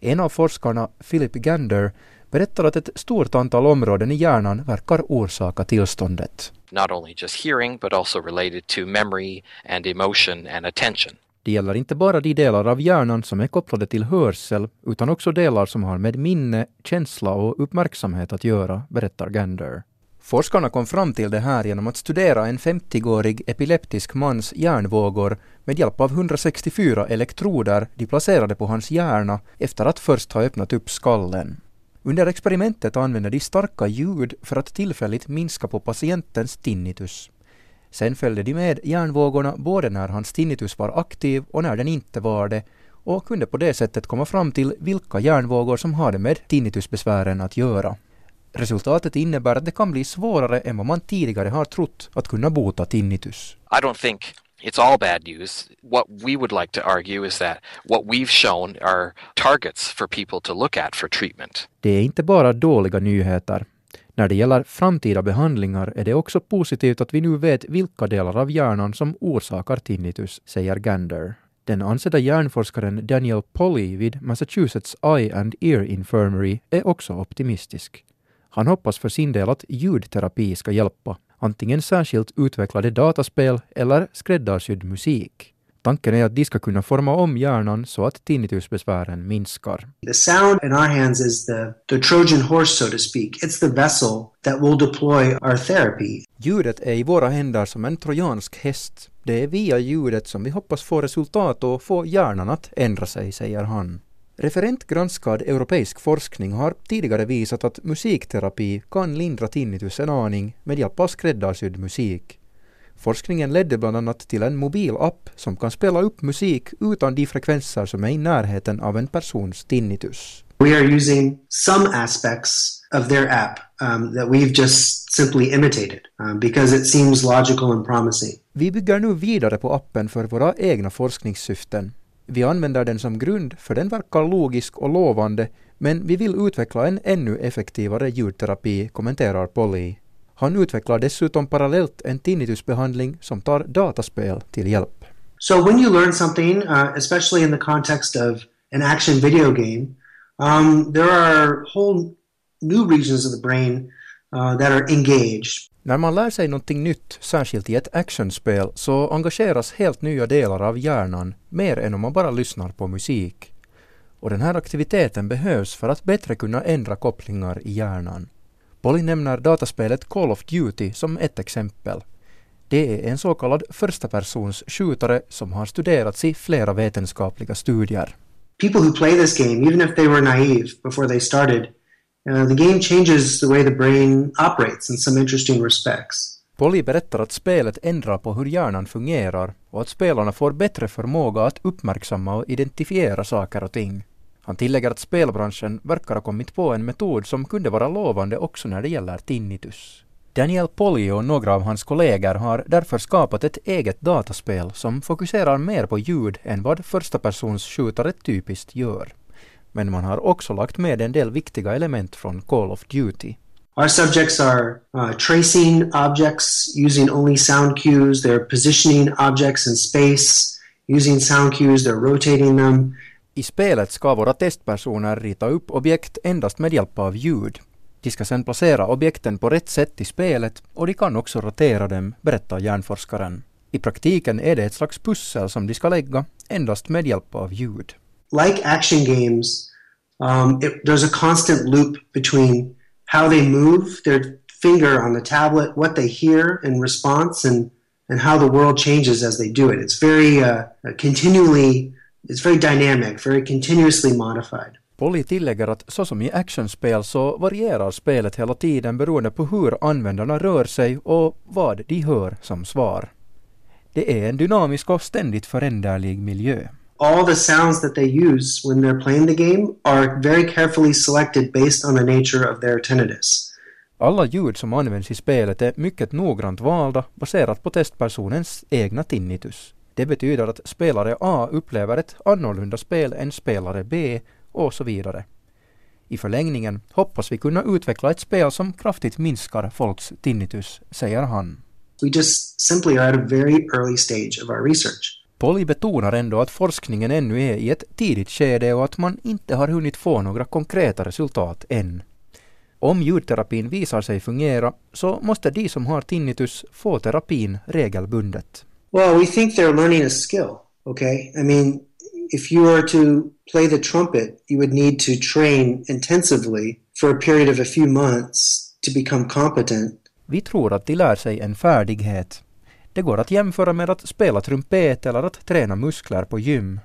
En 0.00 0.20
av 0.20 0.28
forskarna, 0.28 0.88
Philip 1.10 1.32
Gander, 1.32 1.92
berättar 2.30 2.64
att 2.64 2.76
ett 2.76 2.90
stort 2.94 3.34
antal 3.34 3.66
områden 3.66 4.12
i 4.12 4.14
hjärnan 4.14 4.64
verkar 4.64 5.02
orsaka 5.08 5.64
tillståndet. 5.64 6.52
not 6.74 6.90
only 6.90 7.14
just 7.22 7.44
hearing, 7.44 7.78
but 7.78 7.92
also 7.92 8.20
related 8.20 8.66
to 8.66 8.86
memory 8.86 9.42
and 9.64 9.86
emotion 9.86 10.46
and 10.46 10.66
attention. 10.66 11.16
Det 11.44 11.52
gäller 11.52 11.74
inte 11.74 11.94
bara 11.94 12.20
de 12.20 12.34
delar 12.34 12.64
av 12.64 12.80
hjärnan 12.80 13.22
som 13.22 13.40
är 13.40 13.46
kopplade 13.46 13.86
till 13.86 14.04
hörsel, 14.04 14.68
utan 14.86 15.08
också 15.08 15.32
delar 15.32 15.66
som 15.66 15.84
har 15.84 15.98
med 15.98 16.16
minne, 16.16 16.66
känsla 16.84 17.30
och 17.30 17.62
uppmärksamhet 17.62 18.32
att 18.32 18.44
göra, 18.44 18.82
berättar 18.88 19.30
Gander. 19.30 19.82
Forskarna 20.20 20.68
kom 20.68 20.86
fram 20.86 21.12
till 21.12 21.30
det 21.30 21.40
här 21.40 21.64
genom 21.64 21.86
att 21.86 21.96
studera 21.96 22.46
en 22.46 22.58
50-årig 22.58 23.42
epileptisk 23.46 24.14
mans 24.14 24.52
hjärnvågor 24.56 25.38
med 25.64 25.78
hjälp 25.78 26.00
av 26.00 26.10
164 26.10 27.06
elektroder 27.06 27.88
de 27.94 28.06
placerade 28.06 28.54
på 28.54 28.66
hans 28.66 28.90
hjärna 28.90 29.40
efter 29.58 29.86
att 29.86 29.98
först 29.98 30.32
ha 30.32 30.42
öppnat 30.42 30.72
upp 30.72 30.90
skallen. 30.90 31.60
Under 32.02 32.26
experimentet 32.26 32.96
använde 32.96 33.30
de 33.30 33.40
starka 33.40 33.86
ljud 33.86 34.34
för 34.42 34.56
att 34.56 34.74
tillfälligt 34.74 35.28
minska 35.28 35.68
på 35.68 35.80
patientens 35.80 36.56
tinnitus. 36.56 37.30
Sen 37.94 38.16
följde 38.16 38.42
de 38.42 38.54
med 38.54 38.80
hjärnvågorna 38.84 39.54
både 39.56 39.90
när 39.90 40.08
hans 40.08 40.32
tinnitus 40.32 40.78
var 40.78 41.00
aktiv 41.00 41.44
och 41.50 41.62
när 41.62 41.76
den 41.76 41.88
inte 41.88 42.20
var 42.20 42.48
det 42.48 42.62
och 43.04 43.26
kunde 43.26 43.46
på 43.46 43.56
det 43.56 43.74
sättet 43.74 44.06
komma 44.06 44.24
fram 44.24 44.52
till 44.52 44.74
vilka 44.78 45.20
hjärnvågor 45.20 45.76
som 45.76 45.94
hade 45.94 46.18
med 46.18 46.48
tinnitusbesvären 46.48 47.40
att 47.40 47.56
göra. 47.56 47.96
Resultatet 48.52 49.16
innebär 49.16 49.56
att 49.56 49.64
det 49.64 49.70
kan 49.70 49.92
bli 49.92 50.04
svårare 50.04 50.60
än 50.60 50.76
vad 50.76 50.86
man 50.86 51.00
tidigare 51.00 51.48
har 51.48 51.64
trott 51.64 52.10
att 52.14 52.28
kunna 52.28 52.50
bota 52.50 52.84
tinnitus. 52.84 53.56
I 53.70 53.84
don't 53.84 54.00
think 54.00 54.20
it's 54.62 54.80
all 54.80 54.98
bad 54.98 55.22
news. 55.24 55.68
What 55.82 56.04
we 56.08 56.36
would 56.36 56.52
like 56.52 56.80
to 56.80 56.80
argue 56.88 57.26
is 57.26 57.38
that 57.38 57.56
what 57.84 58.02
we've 58.04 58.30
shown 58.42 58.76
are 58.82 59.12
targets 59.34 59.88
for 59.88 60.06
people 60.06 60.40
to 60.42 60.54
look 60.54 60.76
at 60.76 60.96
for 60.96 61.08
treatment. 61.08 61.68
Det 61.80 61.90
är 61.90 62.02
inte 62.02 62.22
bara 62.22 62.52
dåliga 62.52 62.98
nyheter. 62.98 63.64
När 64.16 64.28
det 64.28 64.34
gäller 64.34 64.62
framtida 64.62 65.22
behandlingar 65.22 65.92
är 65.96 66.04
det 66.04 66.14
också 66.14 66.40
positivt 66.40 67.00
att 67.00 67.14
vi 67.14 67.20
nu 67.20 67.36
vet 67.36 67.64
vilka 67.68 68.06
delar 68.06 68.36
av 68.36 68.50
hjärnan 68.50 68.94
som 68.94 69.16
orsakar 69.20 69.76
tinnitus, 69.76 70.40
säger 70.44 70.76
Gander. 70.76 71.34
Den 71.64 71.82
ansedda 71.82 72.18
hjärnforskaren 72.18 73.06
Daniel 73.06 73.42
Polly 73.52 73.96
vid 73.96 74.22
Massachusetts 74.22 74.96
Eye 75.02 75.34
and 75.34 75.54
Ear 75.60 75.82
Infirmary 75.82 76.60
är 76.70 76.86
också 76.86 77.12
optimistisk. 77.12 78.04
Han 78.50 78.66
hoppas 78.66 78.98
för 78.98 79.08
sin 79.08 79.32
del 79.32 79.48
att 79.48 79.64
ljudterapi 79.68 80.56
ska 80.56 80.70
hjälpa, 80.70 81.18
antingen 81.38 81.82
särskilt 81.82 82.32
utvecklade 82.36 82.90
dataspel 82.90 83.60
eller 83.76 84.08
skräddarsydd 84.12 84.84
musik. 84.84 85.53
Tanken 85.84 86.14
är 86.14 86.24
att 86.24 86.36
de 86.36 86.44
ska 86.44 86.58
kunna 86.58 86.82
forma 86.82 87.14
om 87.14 87.36
hjärnan 87.38 87.86
så 87.86 88.06
att 88.06 88.24
tinnitusbesvären 88.24 89.26
minskar. 89.26 89.88
The 90.06 90.14
sound 90.14 90.60
in 90.62 90.72
our 90.72 90.88
hands 91.00 91.20
is 91.20 91.46
the, 91.46 91.72
the 91.88 91.98
Trojan 91.98 92.42
horse, 92.42 92.84
so 92.84 92.90
to 92.90 92.98
speak. 92.98 93.30
It's 93.42 93.60
the 93.60 93.68
vessel 93.68 94.24
that 94.44 94.62
will 94.62 94.78
deploy 94.78 95.34
our 95.34 95.56
therapy. 95.56 96.24
Ljudet 96.36 96.80
är 96.80 96.92
i 96.92 97.02
våra 97.02 97.28
händer 97.28 97.64
som 97.64 97.84
en 97.84 97.96
trojansk 97.96 98.56
häst. 98.56 99.10
Det 99.22 99.42
är 99.42 99.46
via 99.46 99.78
ljudet 99.78 100.26
som 100.26 100.44
vi 100.44 100.50
hoppas 100.50 100.82
få 100.82 101.02
resultat 101.02 101.64
och 101.64 101.82
få 101.82 102.06
hjärnan 102.06 102.50
att 102.50 102.70
ändra 102.76 103.06
sig, 103.06 103.32
säger 103.32 103.62
han. 103.62 104.00
Referentgranskad 104.36 105.42
europeisk 105.42 106.00
forskning 106.00 106.52
har 106.52 106.74
tidigare 106.88 107.24
visat 107.24 107.64
att 107.64 107.84
musikterapi 107.84 108.82
kan 108.90 109.18
lindra 109.18 109.48
tinnitus 109.48 110.00
en 110.00 110.10
aning 110.10 110.56
med 110.62 110.78
hjälp 110.78 111.00
av 111.00 111.08
skräddarsydd 111.08 111.78
musik. 111.78 112.38
Forskningen 112.96 113.52
ledde 113.52 113.78
bland 113.78 113.96
annat 113.96 114.18
till 114.18 114.42
en 114.42 114.56
mobilapp 114.56 115.30
som 115.36 115.56
kan 115.56 115.70
spela 115.70 116.00
upp 116.00 116.22
musik 116.22 116.68
utan 116.80 117.14
de 117.14 117.26
frekvenser 117.26 117.86
som 117.86 118.04
är 118.04 118.08
i 118.08 118.18
närheten 118.18 118.80
av 118.80 118.98
en 118.98 119.06
persons 119.06 119.64
tinnitus. 119.64 120.44
We 120.58 120.76
are 120.76 120.84
using 120.84 121.38
some 121.48 121.88
aspects 121.88 122.80
of 122.94 123.08
their 123.08 123.28
app 123.28 123.58
um, 123.82 124.14
that 124.14 124.28
we've 124.28 124.52
just 124.62 125.12
simply 125.12 125.52
imitated 125.54 126.00
um, 126.18 126.40
because 126.40 126.76
it 126.76 126.86
seems 126.86 127.22
logical 127.24 127.72
and 127.72 127.86
promising. 127.86 128.32
Vi 128.52 128.70
bygger 128.70 128.98
nu 128.98 129.14
vidare 129.14 129.58
på 129.58 129.74
appen 129.74 130.08
för 130.08 130.24
våra 130.24 130.54
egna 130.54 130.90
forskningssyften. 130.90 131.92
Vi 132.26 132.42
använder 132.42 132.84
den 132.84 132.98
som 132.98 133.18
grund 133.18 133.54
för 133.58 133.74
den 133.74 133.88
verkar 133.88 134.28
logisk 134.28 134.78
och 134.78 134.88
lovande 134.88 135.48
men 135.78 136.06
vi 136.06 136.16
vill 136.16 136.34
utveckla 136.46 136.86
en 136.86 137.00
ännu 137.04 137.38
effektivare 137.38 138.10
ljudterapi, 138.10 138.88
kommenterar 138.92 139.46
Polly. 139.46 139.96
Han 140.34 140.56
utvecklar 140.56 140.98
dessutom 140.98 141.46
parallellt 141.46 142.02
en 142.04 142.18
tinnitusbehandling 142.18 143.16
som 143.20 143.40
tar 143.40 143.64
dataspel 143.68 144.40
till 144.50 144.66
hjälp. 144.66 145.04
So 145.38 145.64
when 145.64 145.78
you 145.78 145.92
learn 145.92 146.12
something, 146.12 146.62
uh, 146.62 146.96
especially 146.96 147.44
in 147.44 147.50
the 147.50 147.58
context 147.58 148.16
of 148.16 148.42
an 148.74 148.82
action 148.82 149.20
video 149.20 149.50
game, 149.50 149.94
um, 150.38 150.92
there 150.92 151.12
are 151.12 151.64
whole 151.74 152.14
new 152.60 152.90
regions 152.90 153.26
of 153.26 153.32
the 153.32 153.48
brain 153.48 153.92
uh, 154.36 154.58
that 154.58 154.72
are 154.72 154.86
engaged. 154.88 155.70
När 155.82 155.96
man 155.96 156.14
lär 156.14 156.30
sig 156.30 156.48
någonting 156.48 156.82
nytt, 156.82 157.18
särskilt 157.20 157.70
i 157.70 157.74
ett 157.74 157.94
actionspel, 157.94 158.72
så 158.74 159.10
engageras 159.10 159.72
helt 159.72 160.02
nya 160.02 160.26
delar 160.26 160.62
av 160.62 160.78
hjärnan, 160.78 161.34
mer 161.48 161.78
än 161.78 161.94
om 161.94 162.00
man 162.00 162.12
bara 162.12 162.30
lyssnar 162.30 162.68
på 162.68 162.86
musik. 162.86 163.52
Och 164.20 164.30
den 164.30 164.40
här 164.40 164.54
aktiviteten 164.54 165.28
behövs 165.28 165.74
för 165.74 165.88
att 165.88 166.04
bättre 166.04 166.34
kunna 166.34 166.62
ändra 166.62 166.96
kopplingar 166.96 167.60
i 167.64 167.72
hjärnan. 167.72 168.28
Polly 168.84 169.02
nämner 169.02 169.36
dataspelet 169.36 170.08
Call 170.08 170.30
of 170.30 170.44
Duty 170.44 170.92
som 170.92 171.18
ett 171.18 171.38
exempel. 171.38 172.04
Det 172.68 172.94
är 172.94 173.10
en 173.10 173.18
så 173.18 173.34
kallad 173.34 173.62
första 173.70 174.08
persons 174.08 174.64
skjutare 174.66 175.22
som 175.28 175.52
har 175.52 175.66
studerats 175.66 176.24
i 176.24 176.34
flera 176.34 176.72
vetenskapliga 176.72 177.54
studier. 177.54 178.16
People 178.60 178.80
who 178.80 178.92
play 178.92 179.12
this 179.12 179.38
game, 179.38 179.68
even 179.68 179.80
if 179.80 179.94
they 179.94 180.08
were 180.08 180.20
naive 180.20 180.68
before 180.82 181.08
they 181.08 181.20
started, 181.20 181.66
uh, 182.30 182.48
the 182.48 182.54
game 182.54 182.80
changes 182.80 183.40
the 183.40 183.46
way 183.46 183.64
the 183.64 183.70
brain 183.70 184.32
operates 184.38 184.90
in 184.90 184.96
some 184.96 185.20
interesting 185.20 185.64
respects. 185.64 186.40
Polly 186.56 186.82
berättar 186.82 187.18
att 187.18 187.32
spelet 187.32 187.78
ändrar 187.82 188.18
på 188.18 188.32
hur 188.32 188.44
hjärnan 188.44 188.86
fungerar 188.86 189.54
och 189.70 189.80
att 189.80 189.88
spelarna 189.88 190.32
får 190.32 190.52
bättre 190.52 190.88
förmåga 190.88 191.42
att 191.42 191.58
uppmärksamma 191.62 192.34
och 192.34 192.44
identifiera 192.48 193.24
saker 193.24 193.64
och 193.64 193.72
ting. 193.72 194.04
Han 194.44 194.56
tillägger 194.56 194.90
att 194.90 194.98
spelbranschen 194.98 195.80
verkar 195.82 196.14
ha 196.14 196.22
kommit 196.22 196.54
på 196.54 196.74
en 196.74 196.84
metod 196.84 197.26
som 197.26 197.44
kunde 197.44 197.70
vara 197.70 197.88
lovande 197.88 198.36
också 198.36 198.68
när 198.68 198.82
det 198.82 198.88
gäller 198.88 199.18
tinnitus. 199.18 200.04
Daniel 200.32 200.68
Polly 200.68 201.10
och 201.10 201.24
några 201.24 201.54
av 201.54 201.62
hans 201.62 201.84
kollegor 201.84 202.34
har 202.34 202.64
därför 202.66 202.98
skapat 202.98 203.44
ett 203.44 203.58
eget 203.64 204.00
dataspel 204.00 204.70
som 204.74 205.02
fokuserar 205.02 205.58
mer 205.58 205.86
på 205.86 205.98
ljud 205.98 206.38
än 206.42 206.62
vad 206.62 206.84
första 206.84 207.18
persons 207.18 207.64
skjutare 207.64 208.12
typiskt 208.12 208.76
gör. 208.76 209.12
Men 209.72 209.90
man 209.90 210.04
har 210.04 210.26
också 210.26 210.52
lagt 210.52 210.78
med 210.78 211.00
en 211.00 211.12
del 211.12 211.30
viktiga 211.30 211.74
element 211.74 212.16
från 212.16 212.42
Call 212.42 212.70
of 212.70 212.84
Duty. 212.88 213.34
Our 213.76 213.88
subjects 213.88 214.40
are 214.40 214.80
uh, 214.96 215.12
tracing 215.12 215.90
objects 215.92 216.76
using 216.76 217.10
only 217.10 217.36
sound 217.36 217.76
cues. 217.76 218.24
They're 218.24 218.48
positioning 218.50 219.12
objects 219.18 219.66
in 219.66 219.76
space 219.76 220.58
using 220.88 221.20
sound 221.20 221.54
cues. 221.54 221.86
They're 221.86 222.10
rotating 222.10 222.56
them. 222.56 222.94
I 223.36 223.42
spelet 223.42 223.92
ska 223.92 224.14
våra 224.14 224.32
testpersoner 224.32 225.16
rita 225.16 225.46
upp 225.46 225.70
objekt 225.70 226.18
endast 226.24 226.58
med 226.58 226.72
hjälp 226.72 226.98
av 226.98 227.16
ljud. 227.16 227.58
De 228.00 228.10
ska 228.10 228.24
sedan 228.24 228.44
placera 228.44 228.86
objekten 228.86 229.38
på 229.38 229.50
rätt 229.50 229.68
sätt 229.68 230.00
i 230.00 230.04
spelet 230.04 230.62
och 230.74 230.86
de 230.86 230.94
kan 230.94 231.16
också 231.16 231.40
rotera 231.40 231.88
dem, 231.88 232.14
berättar 232.20 232.60
hjärnforskaren. 232.60 233.42
I 233.70 233.78
praktiken 233.78 234.40
är 234.40 234.56
det 234.56 234.64
ett 234.64 234.74
slags 234.74 234.98
pussel 234.98 235.50
som 235.50 235.66
de 235.66 235.74
ska 235.74 235.88
lägga 235.88 236.24
endast 236.48 236.88
med 236.88 237.06
hjälp 237.06 237.34
av 237.34 237.52
ljud. 237.52 237.94
Like 238.32 238.62
action 238.64 239.04
games, 239.04 239.70
um, 240.18 240.62
it, 240.62 240.72
there's 240.86 241.04
a 241.04 241.10
constant 241.12 241.68
loop 241.68 241.96
between 242.12 242.76
how 243.04 243.28
they 243.28 243.48
move 243.48 243.84
their 244.04 244.22
finger 244.62 245.02
on 245.06 245.14
the 245.14 245.20
tablet, 245.20 245.76
what 245.76 245.96
they 245.96 246.08
hear 246.08 246.60
in 246.64 246.82
response, 246.82 247.48
and, 247.48 247.70
and 248.08 248.20
how 248.20 248.38
the 248.38 248.52
world 248.56 248.78
changes 248.78 249.22
as 249.22 249.38
they 249.38 249.52
do 249.52 249.70
it. 249.70 249.78
It's 249.80 249.98
very 249.98 250.42
uh, 250.42 250.62
continually, 250.98 251.94
it's 252.28 252.44
very 252.44 252.58
dynamic, 252.58 253.26
very 253.26 253.46
continuously 253.46 254.16
modified. 254.16 254.76
Polly 254.96 255.24
tillägger 255.24 255.68
att 255.68 255.84
så 255.88 256.04
som 256.04 256.22
i 256.22 256.32
actionspel 256.32 257.04
så 257.04 257.36
varierar 257.36 257.90
spelet 257.90 258.36
hela 258.36 258.54
tiden 258.54 258.98
beroende 258.98 259.30
på 259.30 259.46
hur 259.46 259.78
användarna 259.80 260.38
rör 260.38 260.64
sig 260.64 260.98
och 260.98 261.38
vad 261.44 261.82
de 261.86 262.00
hör 262.00 262.36
som 262.42 262.64
svar. 262.64 263.12
Det 263.92 264.22
är 264.22 264.28
en 264.28 264.36
dynamisk 264.36 264.90
och 264.90 265.02
ständigt 265.02 265.46
föränderlig 265.46 266.18
miljö. 266.18 266.68
All 266.96 267.26
the 267.26 267.34
sounds 267.34 267.80
that 267.80 267.94
they 267.94 268.18
use 268.28 268.68
when 268.68 268.84
they're 268.84 269.02
playing 269.02 269.26
the 269.26 269.34
game 269.34 269.68
are 269.82 270.20
very 270.22 270.48
carefully 270.54 270.94
selected 270.94 271.52
based 271.52 271.90
on 271.90 271.96
the 271.96 272.04
nature 272.04 272.50
of 272.50 272.60
their 272.60 272.78
tinnitus. 272.78 273.50
Alla 273.98 274.26
ljud 274.26 274.56
som 274.56 274.72
används 274.72 275.10
i 275.10 275.14
spelet 275.14 275.62
är 275.62 275.72
mycket 275.76 276.12
noggrant 276.12 276.60
valda 276.60 277.04
baserat 277.14 277.62
på 277.62 277.70
testpersonens 277.70 278.64
egna 278.70 279.02
tinnitus. 279.02 279.73
Det 279.94 280.06
betyder 280.06 280.46
att 280.46 280.60
spelare 280.64 281.16
A 281.20 281.48
upplever 281.52 281.96
ett 281.96 282.16
annorlunda 282.24 282.76
spel 282.76 283.12
än 283.12 283.32
spelare 283.32 283.84
B 283.84 284.20
och 284.52 284.74
så 284.74 284.84
vidare. 284.84 285.24
I 286.08 286.18
förlängningen 286.18 286.80
hoppas 286.92 287.32
vi 287.32 287.38
kunna 287.38 287.62
utveckla 287.62 288.10
ett 288.10 288.20
spel 288.20 288.50
som 288.50 288.72
kraftigt 288.72 289.18
minskar 289.18 289.70
folks 289.70 290.12
tinnitus, 290.20 290.80
säger 290.90 291.22
han. 291.22 291.62
We 292.02 292.08
just 292.08 292.60
simply 292.60 292.98
are 292.98 293.08
at 293.08 293.16
a 293.16 293.26
very 293.30 293.66
early 293.74 293.96
stage 293.96 294.40
of 294.42 294.50
our 294.50 294.68
research. 294.68 295.24
Polly 295.38 295.64
betonar 295.64 296.12
ändå 296.12 296.40
att 296.40 296.50
forskningen 296.50 297.10
ännu 297.10 297.42
är 297.42 297.56
i 297.56 297.70
ett 297.70 297.84
tidigt 297.96 298.30
skede 298.30 298.74
och 298.74 298.84
att 298.84 298.98
man 298.98 299.18
inte 299.22 299.54
har 299.54 299.68
hunnit 299.68 299.96
få 299.96 300.22
några 300.22 300.44
konkreta 300.44 301.04
resultat 301.04 301.64
än. 301.68 302.02
Om 302.78 303.02
ljudterapin 303.02 303.68
visar 303.68 304.00
sig 304.00 304.20
fungera 304.20 304.72
så 304.92 305.18
måste 305.22 305.50
de 305.50 305.68
som 305.68 305.86
har 305.86 306.00
tinnitus 306.00 306.64
få 306.72 306.98
terapin 306.98 307.58
regelbundet. 307.66 308.64
Well, 308.94 309.18
we 309.18 309.26
think 309.26 309.56
they're 309.56 309.72
learning 309.72 310.02
a 310.04 310.10
skill, 310.10 310.60
okay? 310.86 311.32
I 311.36 311.42
mean, 311.42 311.80
if 312.30 312.52
you 312.52 312.62
were 312.62 312.82
to 312.82 313.30
play 313.52 313.66
the 313.68 313.78
trumpet, 313.78 314.44
you 314.48 314.58
would 314.58 314.72
need 314.72 315.00
to 315.00 315.12
train 315.32 315.84
intensively 315.88 316.78
for 317.00 317.10
a 317.10 317.18
period 317.20 317.48
of 317.48 317.60
a 317.60 317.64
few 317.64 317.86
months 317.86 318.70
to 318.82 318.90
become 318.94 319.28
competent. 319.28 319.94
Vi 320.26 320.40
tror 320.40 320.72
att 320.72 320.86
de 320.86 320.94
lär 320.94 321.14
sig 321.14 321.40
en 321.40 321.54
färdighet. 321.54 322.42
Det 322.92 323.02
går 323.02 323.20
att 323.20 323.30
jämföra 323.30 323.72
med 323.72 323.90
att 323.90 324.08
spela 324.08 324.40
trumpet 324.40 325.06
eller 325.06 325.22
att 325.22 325.46
träna 325.46 325.76
muskler 325.76 326.24
på 326.24 326.38
gym. 326.38 326.80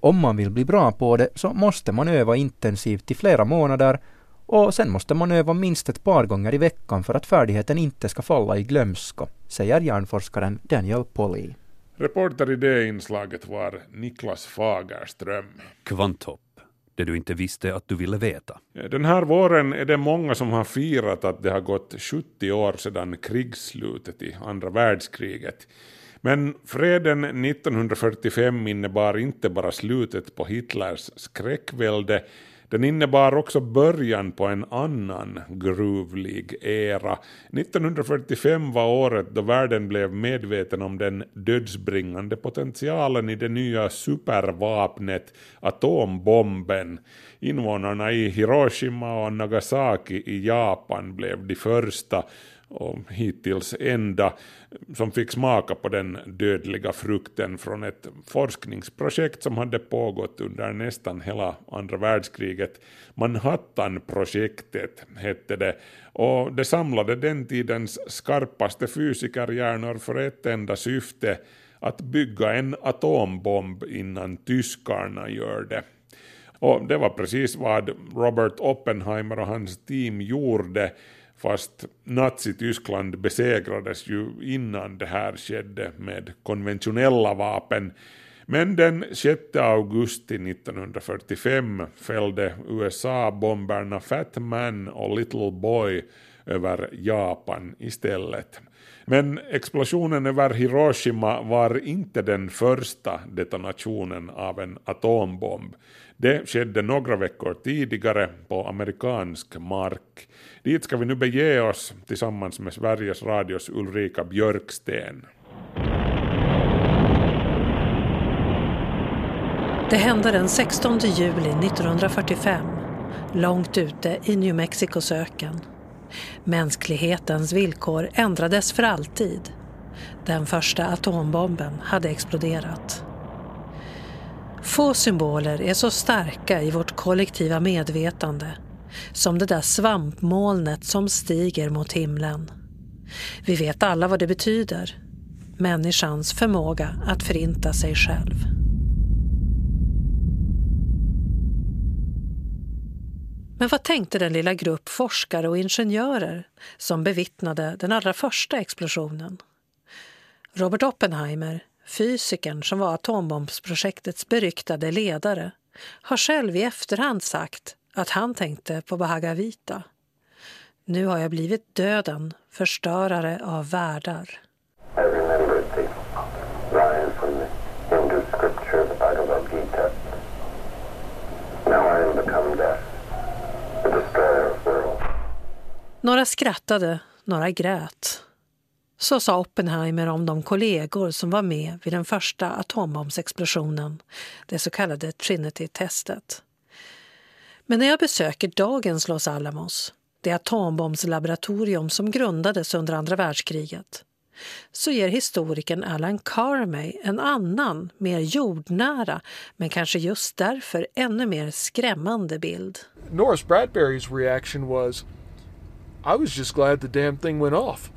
Om 0.00 0.18
man 0.18 0.36
vill 0.36 0.50
bli 0.50 0.64
bra 0.64 0.92
på 0.92 1.16
det 1.16 1.28
så 1.34 1.52
måste 1.52 1.92
man 1.92 2.08
öva 2.08 2.36
intensivt 2.36 3.10
i 3.10 3.14
flera 3.14 3.44
månader 3.44 4.00
och 4.46 4.74
sen 4.74 4.90
måste 4.90 5.14
man 5.14 5.32
öva 5.32 5.54
minst 5.54 5.88
ett 5.88 6.04
par 6.04 6.26
gånger 6.26 6.54
i 6.54 6.58
veckan 6.58 7.04
för 7.04 7.14
att 7.14 7.26
färdigheten 7.26 7.78
inte 7.78 8.08
ska 8.08 8.22
falla 8.22 8.56
i 8.56 8.62
glömska, 8.62 9.26
säger 9.48 9.80
hjärnforskaren 9.80 10.58
Daniel 10.62 11.04
Polly. 11.04 11.54
Reporter 11.96 12.50
i 12.50 12.56
det 12.56 12.86
inslaget 12.86 13.48
var 13.48 13.82
Niklas 13.92 14.46
Fagerström. 14.46 15.44
Kvanthopp, 15.82 16.60
det 16.94 17.04
du 17.04 17.16
inte 17.16 17.34
visste 17.34 17.74
att 17.74 17.88
du 17.88 17.96
ville 17.96 18.16
veta. 18.16 18.60
Den 18.90 19.04
här 19.04 19.22
våren 19.22 19.72
är 19.72 19.84
det 19.84 19.96
många 19.96 20.34
som 20.34 20.50
har 20.50 20.64
firat 20.64 21.24
att 21.24 21.42
det 21.42 21.50
har 21.50 21.60
gått 21.60 21.94
70 22.00 22.52
år 22.52 22.72
sedan 22.72 23.16
krigsslutet 23.22 24.22
i 24.22 24.36
andra 24.44 24.70
världskriget. 24.70 25.68
Men 26.20 26.54
freden 26.64 27.24
1945 27.44 28.68
innebar 28.68 29.18
inte 29.18 29.50
bara 29.50 29.72
slutet 29.72 30.34
på 30.34 30.44
Hitlers 30.44 31.10
skräckvälde 31.16 32.24
den 32.68 32.84
innebar 32.84 33.34
också 33.34 33.60
början 33.60 34.32
på 34.32 34.46
en 34.46 34.64
annan 34.70 35.40
gruvlig 35.48 36.54
era. 36.62 37.18
1945 37.52 38.72
var 38.72 38.86
året 38.86 39.26
då 39.30 39.42
världen 39.42 39.88
blev 39.88 40.12
medveten 40.12 40.82
om 40.82 40.98
den 40.98 41.24
dödsbringande 41.32 42.36
potentialen 42.36 43.28
i 43.28 43.34
det 43.34 43.48
nya 43.48 43.88
supervapnet 43.88 45.34
atombomben. 45.60 46.98
Invånarna 47.40 48.12
i 48.12 48.28
Hiroshima 48.28 49.24
och 49.24 49.32
Nagasaki 49.32 50.22
i 50.26 50.46
Japan 50.46 51.16
blev 51.16 51.46
de 51.46 51.54
första 51.54 52.24
och 52.68 52.98
hittills 53.10 53.74
enda 53.80 54.32
som 54.94 55.12
fick 55.12 55.30
smaka 55.32 55.74
på 55.74 55.88
den 55.88 56.18
dödliga 56.26 56.92
frukten 56.92 57.58
från 57.58 57.82
ett 57.82 58.08
forskningsprojekt 58.26 59.42
som 59.42 59.58
hade 59.58 59.78
pågått 59.78 60.40
under 60.40 60.72
nästan 60.72 61.20
hela 61.20 61.56
andra 61.72 61.96
världskriget. 61.96 62.80
Manhattan-projektet 63.14 65.06
hette 65.16 65.56
det 65.56 65.76
och 66.12 66.52
det 66.52 66.64
samlade 66.64 67.16
den 67.16 67.46
tidens 67.46 67.98
skarpaste 68.06 68.86
fysikerhjärnor 68.86 69.98
för 69.98 70.14
ett 70.14 70.46
enda 70.46 70.76
syfte 70.76 71.38
att 71.80 72.00
bygga 72.00 72.52
en 72.52 72.76
atombomb 72.82 73.84
innan 73.84 74.36
tyskarna 74.36 75.28
gör 75.28 75.66
det. 75.70 75.82
Och 76.58 76.86
det 76.86 76.96
var 76.96 77.10
precis 77.10 77.56
vad 77.56 77.90
Robert 78.14 78.54
Oppenheimer 78.58 79.38
och 79.38 79.46
hans 79.46 79.84
team 79.84 80.20
gjorde 80.20 80.92
Fast 81.38 81.84
Nazityskland 82.04 83.18
besegrades 83.18 84.08
ju 84.08 84.30
innan 84.42 84.98
det 84.98 85.06
här 85.06 85.36
skedde 85.36 85.92
med 85.96 86.32
konventionella 86.42 87.34
vapen. 87.34 87.92
Men 88.46 88.76
den 88.76 89.04
6 89.12 89.56
augusti 89.56 90.34
1945 90.34 91.82
fällde 91.96 92.54
USA 92.68 93.30
bomberna 93.30 94.00
Fat 94.00 94.36
Man 94.38 94.88
och 94.88 95.18
Little 95.18 95.50
Boy 95.50 96.04
över 96.46 96.88
Japan 96.92 97.74
istället. 97.78 98.60
Men 99.04 99.40
explosionen 99.50 100.26
över 100.26 100.50
Hiroshima 100.50 101.42
var 101.42 101.84
inte 101.84 102.22
den 102.22 102.50
första 102.50 103.20
detonationen 103.32 104.30
av 104.30 104.60
en 104.60 104.78
atombomb. 104.84 105.76
Det 106.16 106.48
skedde 106.48 106.82
några 106.82 107.16
veckor 107.16 107.54
tidigare 107.64 108.28
på 108.48 108.66
amerikansk 108.66 109.58
mark. 109.58 110.28
Dit 110.66 110.84
ska 110.84 110.96
vi 110.96 111.06
nu 111.06 111.14
bege 111.14 111.60
oss 111.60 111.94
tillsammans 112.06 112.60
med 112.60 112.72
Sveriges 112.72 113.22
Radios 113.22 113.68
Ulrika 113.68 114.24
Björksten. 114.24 115.26
Det 119.90 119.96
hände 119.96 120.32
den 120.32 120.48
16 120.48 120.98
juli 120.98 121.66
1945, 121.66 122.66
långt 123.34 123.78
ute 123.78 124.18
i 124.24 124.36
New 124.36 124.54
Mexicos 124.54 125.12
öken. 125.12 125.60
Mänsklighetens 126.44 127.52
villkor 127.52 128.08
ändrades 128.14 128.72
för 128.72 128.82
alltid. 128.82 129.40
Den 130.24 130.46
första 130.46 130.86
atombomben 130.86 131.72
hade 131.82 132.08
exploderat. 132.08 133.04
Få 134.62 134.94
symboler 134.94 135.62
är 135.62 135.74
så 135.74 135.90
starka 135.90 136.62
i 136.62 136.70
vårt 136.70 136.96
kollektiva 136.96 137.60
medvetande 137.60 138.46
som 139.12 139.38
det 139.38 139.46
där 139.46 139.60
svampmolnet 139.60 140.84
som 140.84 141.08
stiger 141.08 141.70
mot 141.70 141.92
himlen. 141.92 142.50
Vi 143.46 143.56
vet 143.56 143.82
alla 143.82 144.08
vad 144.08 144.18
det 144.18 144.26
betyder. 144.26 144.98
Människans 145.58 146.32
förmåga 146.32 146.96
att 147.06 147.22
förinta 147.22 147.72
sig 147.72 147.94
själv. 147.94 148.56
Men 153.58 153.68
vad 153.68 153.82
tänkte 153.82 154.18
den 154.18 154.32
lilla 154.32 154.54
grupp 154.54 154.88
forskare 154.88 155.48
och 155.48 155.58
ingenjörer 155.58 156.48
som 156.76 157.04
bevittnade 157.04 157.76
den 157.78 157.92
allra 157.92 158.12
första 158.12 158.58
explosionen? 158.58 159.38
Robert 160.54 160.82
Oppenheimer, 160.82 161.64
fysikern 161.86 162.62
som 162.62 162.78
var 162.78 162.94
atombombsprojektets 162.94 164.28
beryktade 164.28 164.90
ledare, 164.90 165.50
har 166.02 166.16
själv 166.16 166.56
i 166.56 166.62
efterhand 166.62 167.22
sagt 167.22 167.76
att 167.96 168.10
han 168.10 168.34
tänkte 168.34 168.82
på 168.82 168.96
Bhagavita. 168.96 169.82
Nu 170.84 171.06
har 171.06 171.18
jag 171.18 171.30
blivit 171.30 171.74
döden, 171.74 172.32
förstörare 172.50 173.40
av 173.44 173.70
världar. 173.70 174.40
Några 186.00 186.24
skrattade, 186.24 186.98
några 187.24 187.50
grät. 187.50 188.22
Så 188.98 189.20
sa 189.20 189.38
Oppenheimer 189.38 190.06
om 190.06 190.26
de 190.26 190.42
kollegor 190.42 191.10
som 191.10 191.30
var 191.30 191.42
med 191.42 191.78
vid 191.84 191.92
den 191.92 192.04
första 192.04 192.50
atombombsexplosionen, 192.50 194.02
det 194.46 194.58
så 194.58 194.70
kallade 194.70 195.12
Trinity-testet. 195.12 196.42
Men 197.68 197.78
när 197.78 197.86
jag 197.86 197.98
besöker 197.98 198.48
dagens 198.56 199.08
Los 199.08 199.28
Alamos, 199.28 199.94
det 200.20 200.32
atombombslaboratorium 200.32 201.90
som 201.90 202.10
grundades 202.10 202.74
under 202.74 202.94
andra 202.94 203.16
världskriget, 203.16 204.04
så 204.72 204.90
ger 204.90 205.08
historikern 205.08 205.84
Alan 205.84 206.18
Carmey 206.18 206.92
en 207.02 207.20
annan, 207.20 207.92
mer 207.98 208.18
jordnära, 208.18 209.20
men 209.56 209.68
kanske 209.68 209.98
just 209.98 210.36
därför 210.36 210.86
ännu 210.94 211.26
mer 211.26 211.50
skrämmande 211.50 212.38
bild. 212.38 212.78
Norris 213.10 213.46
Bradbury's 213.46 214.16
reaction 214.16 214.66
was, 214.66 215.04
I 216.04 216.16
was 216.18 216.36
just 216.36 216.54
glad 216.54 216.80
the 216.80 217.00
damn 217.02 217.16
thing 217.16 217.42
went 217.42 217.54
off. 217.54 217.90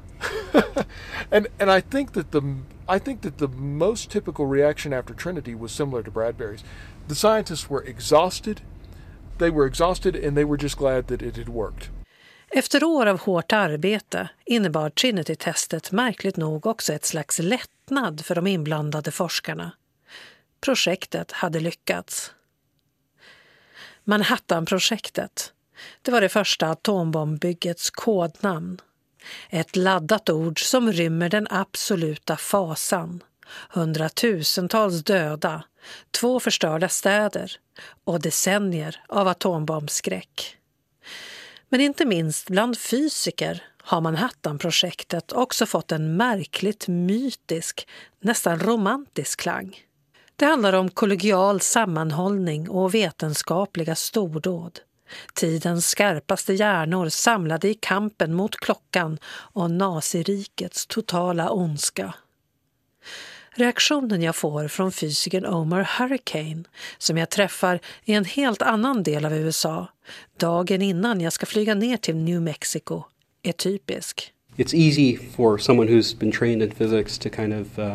and 1.32 1.47
and 1.60 1.71
I 1.77 1.82
think 1.82 2.13
that 2.13 2.32
the 2.32 2.41
I 2.95 2.99
think 2.99 3.21
that 3.21 3.38
the 3.38 3.47
most 3.47 4.12
typical 4.12 4.45
reaction 4.45 4.93
after 4.93 5.13
Trinity 5.13 5.55
was 5.55 5.71
similar 5.71 6.03
to 6.03 6.12
Bradbury's. 6.12 6.63
The 7.08 7.15
scientists 7.15 7.69
were 7.69 7.84
exhausted. 7.84 8.62
They 9.39 9.49
were 9.49 9.67
exhausted 9.67 10.25
and 10.25 10.36
they 10.36 10.45
were 10.45 10.58
just 10.58 10.78
glad 10.78 11.08
that 11.08 11.21
it 11.21 11.38
had 11.38 11.47
worked. 11.47 11.89
Efter 12.52 12.84
år 12.84 13.06
av 13.06 13.19
hårt 13.19 13.54
arbete 13.54 14.30
innebar 14.45 14.89
Trinity-testet 14.89 15.91
märkligt 15.91 16.38
nog 16.38 16.65
också 16.65 16.93
ett 16.93 17.06
slags 17.06 17.39
lättnad 17.39 18.25
för 18.25 18.36
de 18.36 18.47
inblandade 18.47 19.12
forskarna. 19.12 19.71
Projektet 20.62 21.32
hade 21.32 21.60
lyckats. 21.60 22.32
Manhattan-projektet, 24.04 25.54
det 26.02 26.12
var 26.12 26.21
det 26.21 26.30
första 26.30 26.67
atombombbyggets 26.67 27.89
kodnamn. 27.89 28.82
Ett 29.49 29.75
laddat 29.75 30.30
ord 30.30 30.63
som 30.65 30.91
rymmer 30.91 31.30
den 31.30 31.47
absoluta 31.49 32.38
fasan 32.38 33.23
hundratusentals 33.70 35.04
döda, 35.04 35.64
två 36.20 36.40
förstörda 36.40 36.90
städer 36.90 37.52
och 38.04 38.22
decennier 38.22 39.04
av 39.08 39.28
atombombskräck. 39.28 40.58
Men 41.70 41.82
inte 41.82 42.06
minst 42.06 42.50
bland 42.50 42.78
fysiker 42.78 43.64
har 43.82 44.02
Manhattan-projektet 44.02 45.32
också 45.32 45.66
fått 45.66 45.92
en 45.92 46.18
märkligt 46.18 46.88
mytisk, 46.88 47.88
nästan 48.22 48.60
romantisk 48.60 49.40
klang. 49.40 49.80
Det 50.36 50.46
handlar 50.46 50.74
om 50.74 50.90
kollegial 50.90 51.62
sammanhållning 51.62 52.70
och 52.70 52.94
vetenskapliga 52.94 53.96
stordåd. 53.96 54.80
Tidens 55.34 55.88
skarpaste 55.88 56.54
hjärnor 56.54 57.10
samlade 57.10 57.70
i 57.70 57.74
kampen 57.74 58.34
mot 58.34 58.56
klockan 58.56 59.18
och 59.28 59.72
nazirikets 59.72 60.88
totala 60.88 61.50
ondska. 61.50 62.14
Reaktionen 63.60 64.22
jag 64.22 64.36
får 64.36 64.67
från 64.67 64.91
fysikern 64.91 65.45
Omar 65.45 65.89
Hurricane 65.98 66.63
som 66.98 67.17
jag 67.17 67.30
träffar 67.30 67.80
i 68.06 68.13
en 68.13 68.26
helt 68.26 68.62
annan 68.62 69.04
del 69.04 69.26
av 69.26 69.34
USA 69.34 69.88
dagen 70.38 70.82
innan 70.82 71.22
jag 71.22 71.34
ska 71.34 71.45
flyga 71.45 71.76
ner 71.76 71.98
till 71.98 72.15
New 72.15 72.41
Mexico 72.41 73.04
är 73.43 73.52
typisk. 73.52 74.34
It's 74.56 74.76
easy 74.76 75.17
for 75.36 75.58
someone 75.58 75.91
who's 75.91 76.19
been 76.19 76.32
trained 76.32 76.63
in 76.63 76.72
physics 76.72 77.17
to 77.17 77.30
kind 77.30 77.54
of 77.54 77.80
uh, 77.80 77.86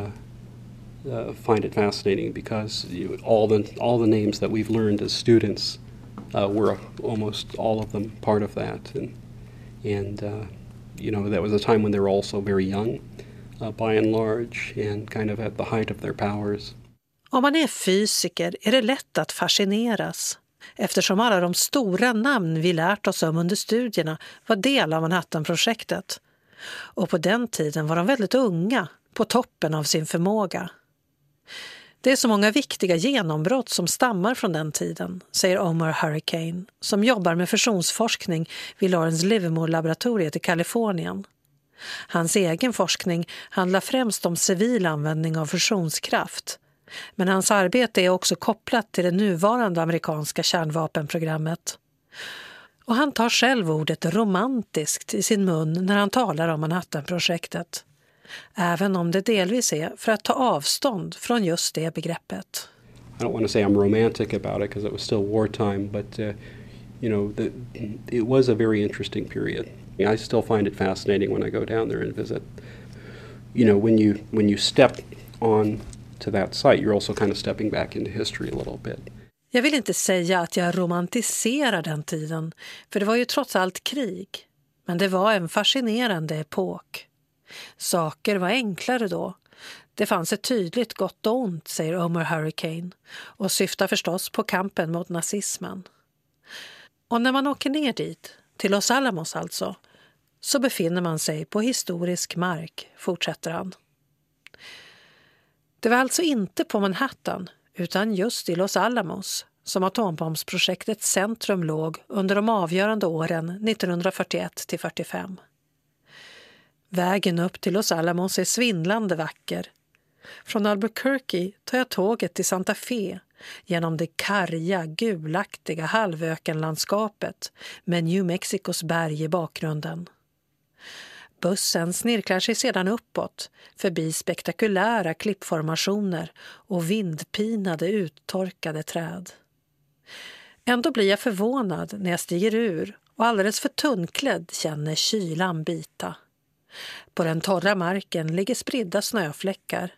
uh, 1.11 1.33
find 1.33 1.65
it 1.65 1.75
fascinating 1.75 2.33
because 2.33 2.87
you, 2.91 3.19
all 3.25 3.49
the 3.49 3.81
all 3.81 3.99
the 3.99 4.11
names 4.11 4.39
that 4.41 4.51
we've 4.51 4.71
learned 4.71 5.03
as 5.03 5.13
students 5.13 5.79
uh, 6.35 6.49
were 6.49 6.79
almost 7.03 7.47
all 7.59 7.81
of 7.81 7.93
them 7.93 8.11
part 8.21 8.43
of 8.43 8.55
that, 8.55 8.95
and 8.95 9.15
and 9.85 10.23
uh, 10.23 10.47
you 10.99 11.11
know 11.11 11.31
that 11.31 11.43
was 11.43 11.53
a 11.53 11.59
time 11.59 11.83
when 11.83 11.93
they 11.93 12.01
were 12.01 12.13
also 12.13 12.41
very 12.41 12.65
young, 12.65 12.99
uh, 13.61 13.71
by 13.71 13.99
and 13.99 14.13
large, 14.13 14.75
and 14.93 15.13
kind 15.13 15.31
of 15.31 15.39
at 15.39 15.57
the 15.57 15.77
height 15.77 15.91
of 15.91 16.01
their 16.01 16.13
powers. 16.13 16.75
Om 17.31 17.43
man 17.43 17.57
är 17.57 17.67
fysiker 17.67 18.57
är 18.61 18.73
det 18.73 18.83
lätt 18.83 19.19
att 19.19 19.33
fascineras 19.33 20.39
eftersom 20.77 21.21
alla 21.21 21.41
de 21.41 21.55
stora 21.55 22.13
namn 22.13 22.61
vi 22.61 22.73
lärt 22.73 23.07
oss 23.07 23.23
om 23.23 23.37
under 23.37 23.57
studierna 23.57 24.19
var 24.47 24.57
del 24.57 24.93
av 24.93 25.03
Manhattan-projektet. 25.03 26.21
Och 26.71 27.11
på 27.11 27.19
den 27.19 27.49
tiden 27.49 27.87
var 27.87 27.97
de 27.97 28.07
väldigt 28.07 28.35
unga, 28.35 28.89
på 29.15 29.25
toppen 29.25 29.75
av 29.75 29.83
sin 29.83 30.07
förmåga. 30.07 30.71
Det 32.01 32.13
är 32.13 32.17
så 32.17 32.29
många 32.29 32.51
viktiga 32.51 32.97
genombrott 32.97 33.69
som 33.69 33.87
stammar 33.87 34.35
från 34.35 34.53
den 34.53 34.73
tiden, 34.73 35.21
säger 35.33 35.59
Omar 35.59 35.93
Hurricane 35.93 36.65
som 36.81 37.05
jobbar 37.05 37.35
med 37.35 37.49
fusionsforskning 37.49 38.49
vid 38.79 38.91
Lawrence 38.91 39.27
Livermore-laboratoriet 39.27 40.37
i 40.37 40.39
Kalifornien. 40.39 41.25
Hans 42.09 42.37
egen 42.37 42.73
forskning 42.73 43.29
handlar 43.51 43.81
främst 43.81 44.27
om 44.27 44.37
civil 44.37 44.87
användning 44.87 45.39
av 45.39 45.47
fusionskraft 45.47 46.59
men 47.15 47.29
hans 47.29 47.51
arbete 47.51 48.03
är 48.03 48.09
också 48.09 48.37
kopplat 48.37 48.93
till 48.93 49.05
det 49.05 49.11
nuvarande 49.11 49.83
amerikanska 49.83 50.43
kärnvapenprogrammet. 50.43 51.79
Och 52.85 52.95
han 52.95 53.13
tar 53.13 53.29
själv 53.29 53.71
ordet 53.71 54.15
romantiskt 54.15 55.15
i 55.15 55.23
sin 55.23 55.45
mun 55.45 55.87
när 55.87 55.97
han 55.97 56.11
talar 56.11 56.49
om 56.49 56.61
Manhattanprojektet. 56.61 57.85
Även 58.55 58.97
om 58.97 59.11
det 59.11 59.21
delvis 59.21 59.73
är 59.73 59.93
för 59.97 60.13
att 60.13 60.23
ta 60.23 60.33
avstånd 60.33 61.15
från 61.15 61.45
just 61.45 61.75
det 61.75 61.95
begreppet. 61.95 62.69
I 63.21 63.23
don't 63.23 63.33
want 63.33 63.45
to 63.45 63.49
say 63.49 63.63
I'm 63.63 63.75
romantic 63.75 64.35
about 64.35 64.63
it 64.63 64.71
because 64.71 64.87
it 64.87 64.93
was 64.93 65.03
still 65.03 65.23
wartime, 65.23 65.89
but 65.93 66.19
uh, 66.19 66.25
you 67.01 67.09
know, 67.09 67.33
the, 67.33 67.51
it 68.17 68.27
was 68.27 68.49
a 68.49 68.55
very 68.55 68.83
interesting 68.83 69.29
period. 69.29 69.67
I 69.99 70.17
still 70.17 70.43
find 70.43 70.67
it 70.67 70.77
fascinating 70.77 71.31
when 71.31 71.43
I 71.43 71.51
go 71.51 71.65
down 71.65 71.89
there 71.89 72.03
and 72.03 72.17
visit. 72.17 72.43
You 73.55 73.65
know, 73.65 73.85
when 73.85 73.99
you 73.99 74.15
when 74.31 74.49
you 74.49 74.59
step 74.59 74.93
on 75.41 75.81
to 76.19 76.31
that 76.31 76.55
site, 76.55 76.81
you're 76.81 76.95
also 76.95 77.15
kind 77.15 77.31
of 77.31 77.39
stepping 77.39 77.71
back 77.71 77.97
into 77.97 78.11
history 78.11 78.51
a 78.51 78.55
little 78.55 78.79
bit. 78.83 78.99
Jag 79.51 79.63
vill 79.63 79.75
inte 79.75 79.95
säga 79.95 80.41
att 80.41 80.57
jag 80.57 80.79
romantiserar 80.79 81.83
den 81.83 82.03
tiden, 82.03 82.53
för 82.91 83.01
det 83.01 83.07
var 83.07 83.17
ju 83.17 83.25
trots 83.25 83.57
allt 83.57 83.85
krig. 83.85 84.29
Men 84.85 84.99
det 84.99 85.09
var 85.09 85.33
en 85.33 85.49
fascinerande 85.49 86.37
epok. 86.37 87.09
Saker 87.77 88.37
var 88.37 88.49
enklare 88.49 89.09
då. 89.09 89.35
Det 89.95 90.07
fanns 90.07 90.33
ett 90.33 90.43
tydligt 90.43 90.95
gott 90.95 91.27
och 91.27 91.37
ont, 91.37 91.69
säger 91.69 91.97
Omar 91.97 92.25
Hurricane 92.25 92.91
och 93.15 93.53
syftar 93.53 93.87
förstås 93.87 94.31
på 94.31 94.43
kampen 94.43 94.93
mot 94.93 95.09
nazismen. 95.09 95.83
Och 97.09 97.21
när 97.21 97.33
man 97.33 97.47
åker 97.47 97.71
ner 97.71 97.93
dit, 97.93 98.35
till 98.57 98.71
Los 98.71 98.91
Alamos 98.91 99.37
alltså, 99.37 99.77
så 100.41 100.59
befinner 100.59 101.01
man 101.01 101.19
sig 101.19 101.45
på 101.45 101.61
historisk 101.61 102.37
mark, 102.37 102.91
fortsätter 102.97 103.51
han. 103.51 103.75
Det 105.81 105.89
var 105.89 105.97
alltså 105.97 106.23
inte 106.23 106.65
på 106.65 106.81
Manhattan, 106.81 107.51
utan 107.75 108.15
just 108.15 108.49
i 108.49 108.55
Los 108.55 108.77
Alamos 108.77 109.47
som 109.65 109.85
atombombsprojektets 109.85 111.13
centrum 111.13 111.65
låg 111.65 112.03
under 112.07 112.35
de 112.35 112.49
avgörande 112.49 113.07
åren 113.07 113.51
1941 113.51 114.55
till 114.67 114.79
45. 114.79 115.41
Vägen 116.89 117.39
upp 117.39 117.61
till 117.61 117.73
Los 117.73 117.93
Alamos 117.93 118.39
är 118.39 118.45
svindlande 118.45 119.17
vacker. 119.17 119.71
Från 120.45 120.67
Albuquerque 120.67 121.53
tar 121.65 121.79
jag 121.79 121.89
tåget 121.89 122.35
till 122.35 122.45
Santa 122.45 122.75
Fe 122.75 123.21
genom 123.65 123.97
det 123.97 124.17
karga, 124.17 124.87
gulaktiga 124.87 125.85
halvökenlandskapet 125.85 127.53
med 127.85 128.05
New 128.05 128.25
Mexicos 128.25 128.83
berg 128.83 129.23
i 129.23 129.29
bakgrunden. 129.29 130.09
Bussen 131.41 131.93
snirklar 131.93 132.41
sig 132.41 132.55
sedan 132.55 132.89
uppåt 132.89 133.51
förbi 133.77 134.13
spektakulära 134.13 135.15
klippformationer 135.15 136.33
och 136.43 136.91
vindpinade 136.91 137.89
uttorkade 137.89 138.83
träd. 138.83 139.31
Ändå 140.65 140.91
blir 140.91 141.11
jag 141.11 141.21
förvånad 141.21 141.95
när 141.99 142.11
jag 142.11 142.21
stiger 142.21 142.55
ur 142.55 142.99
och 143.17 143.27
alldeles 143.27 143.61
för 143.61 143.69
tunnklädd 143.69 144.51
känner 144.53 144.95
kylan 144.95 145.65
bita. 145.65 146.17
På 147.15 147.25
den 147.25 147.41
torra 147.41 147.75
marken 147.75 148.37
ligger 148.37 148.55
spridda 148.55 149.03
snöfläckar. 149.03 149.95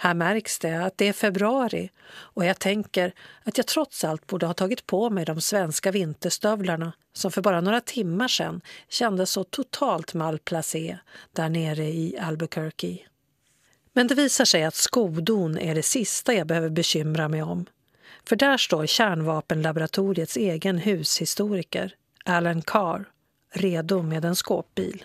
Här 0.00 0.14
märks 0.14 0.58
det 0.58 0.84
att 0.84 0.98
det 0.98 1.08
är 1.08 1.12
februari 1.12 1.90
och 2.10 2.44
jag 2.44 2.58
tänker 2.58 3.12
att 3.44 3.56
jag 3.56 3.66
trots 3.66 4.04
allt 4.04 4.26
borde 4.26 4.46
ha 4.46 4.54
tagit 4.54 4.86
på 4.86 5.10
mig 5.10 5.24
de 5.24 5.40
svenska 5.40 5.90
vinterstövlarna 5.90 6.92
som 7.12 7.30
för 7.32 7.42
bara 7.42 7.60
några 7.60 7.80
timmar 7.80 8.28
sedan 8.28 8.60
kändes 8.88 9.30
så 9.30 9.44
totalt 9.44 10.14
malplacé 10.14 10.98
där 11.32 11.48
nere 11.48 11.84
i 11.84 12.18
Albuquerque. 12.18 12.98
Men 13.92 14.06
det 14.06 14.14
visar 14.14 14.44
sig 14.44 14.64
att 14.64 14.74
skodon 14.74 15.58
är 15.58 15.74
det 15.74 15.82
sista 15.82 16.34
jag 16.34 16.46
behöver 16.46 16.70
bekymra 16.70 17.28
mig 17.28 17.42
om. 17.42 17.66
För 18.24 18.36
där 18.36 18.56
står 18.56 18.86
kärnvapenlaboratoriets 18.86 20.36
egen 20.36 20.78
hushistoriker, 20.78 21.94
Alan 22.24 22.62
Carr, 22.62 23.08
redo 23.54 24.02
med 24.02 24.24
en 24.24 24.36
skåpbil. 24.36 25.04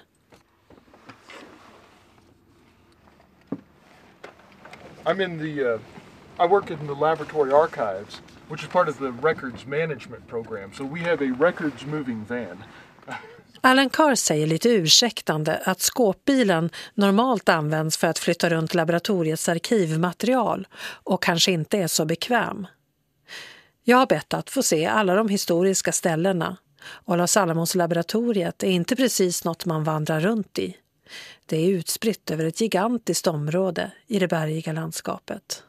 I'm 5.05 5.21
in 5.21 5.39
the, 5.39 5.73
uh, 5.73 5.79
I 6.39 6.47
work 6.47 6.71
in 6.71 6.87
the 6.87 6.93
laboratory 6.93 7.51
archives, 7.51 8.21
which 8.49 8.63
is 8.63 8.69
part 8.69 8.89
of 8.89 8.97
the 8.97 9.11
records 9.11 9.65
management 9.65 10.27
program. 10.27 10.73
So 10.73 10.83
we 10.93 10.99
have 10.99 11.21
a 11.21 11.35
records 11.39 11.85
moving 11.85 12.25
van. 12.29 12.63
Alan 13.65 13.89
Carr 13.89 14.15
säger 14.15 14.47
lite 14.47 14.69
ursäktande 14.69 15.61
att 15.65 15.81
skåpbilen 15.81 16.69
normalt 16.93 17.49
används 17.49 17.97
för 17.97 18.07
att 18.07 18.19
flytta 18.19 18.49
runt 18.49 18.73
laboratoriets 18.73 19.49
arkivmaterial 19.49 20.67
och 21.03 21.23
kanske 21.23 21.51
inte 21.51 21.77
är 21.77 21.87
så 21.87 22.05
bekväm. 22.05 22.67
Jag 23.83 23.97
har 23.97 24.05
bett 24.05 24.33
att 24.33 24.49
få 24.49 24.63
se 24.63 24.85
alla 24.85 25.15
de 25.15 25.29
historiska 25.29 25.91
ställena 25.91 26.57
och 26.83 27.17
Los 27.17 27.37
Alamos-laboratoriet 27.37 28.63
är 28.63 28.69
inte 28.69 28.95
precis 28.95 29.43
något 29.43 29.65
man 29.65 29.83
vandrar 29.83 30.19
runt 30.19 30.59
i. 30.59 30.77
Det 31.45 31.58
är 31.58 31.69
utspritt 31.69 32.32
över 32.32 32.45
ett 32.45 32.62
gigantiskt 32.62 33.28
område 33.28 33.91
i 34.08 34.19
det 34.19 34.28
bergiga 34.28 34.73
landskapet. 34.73 35.63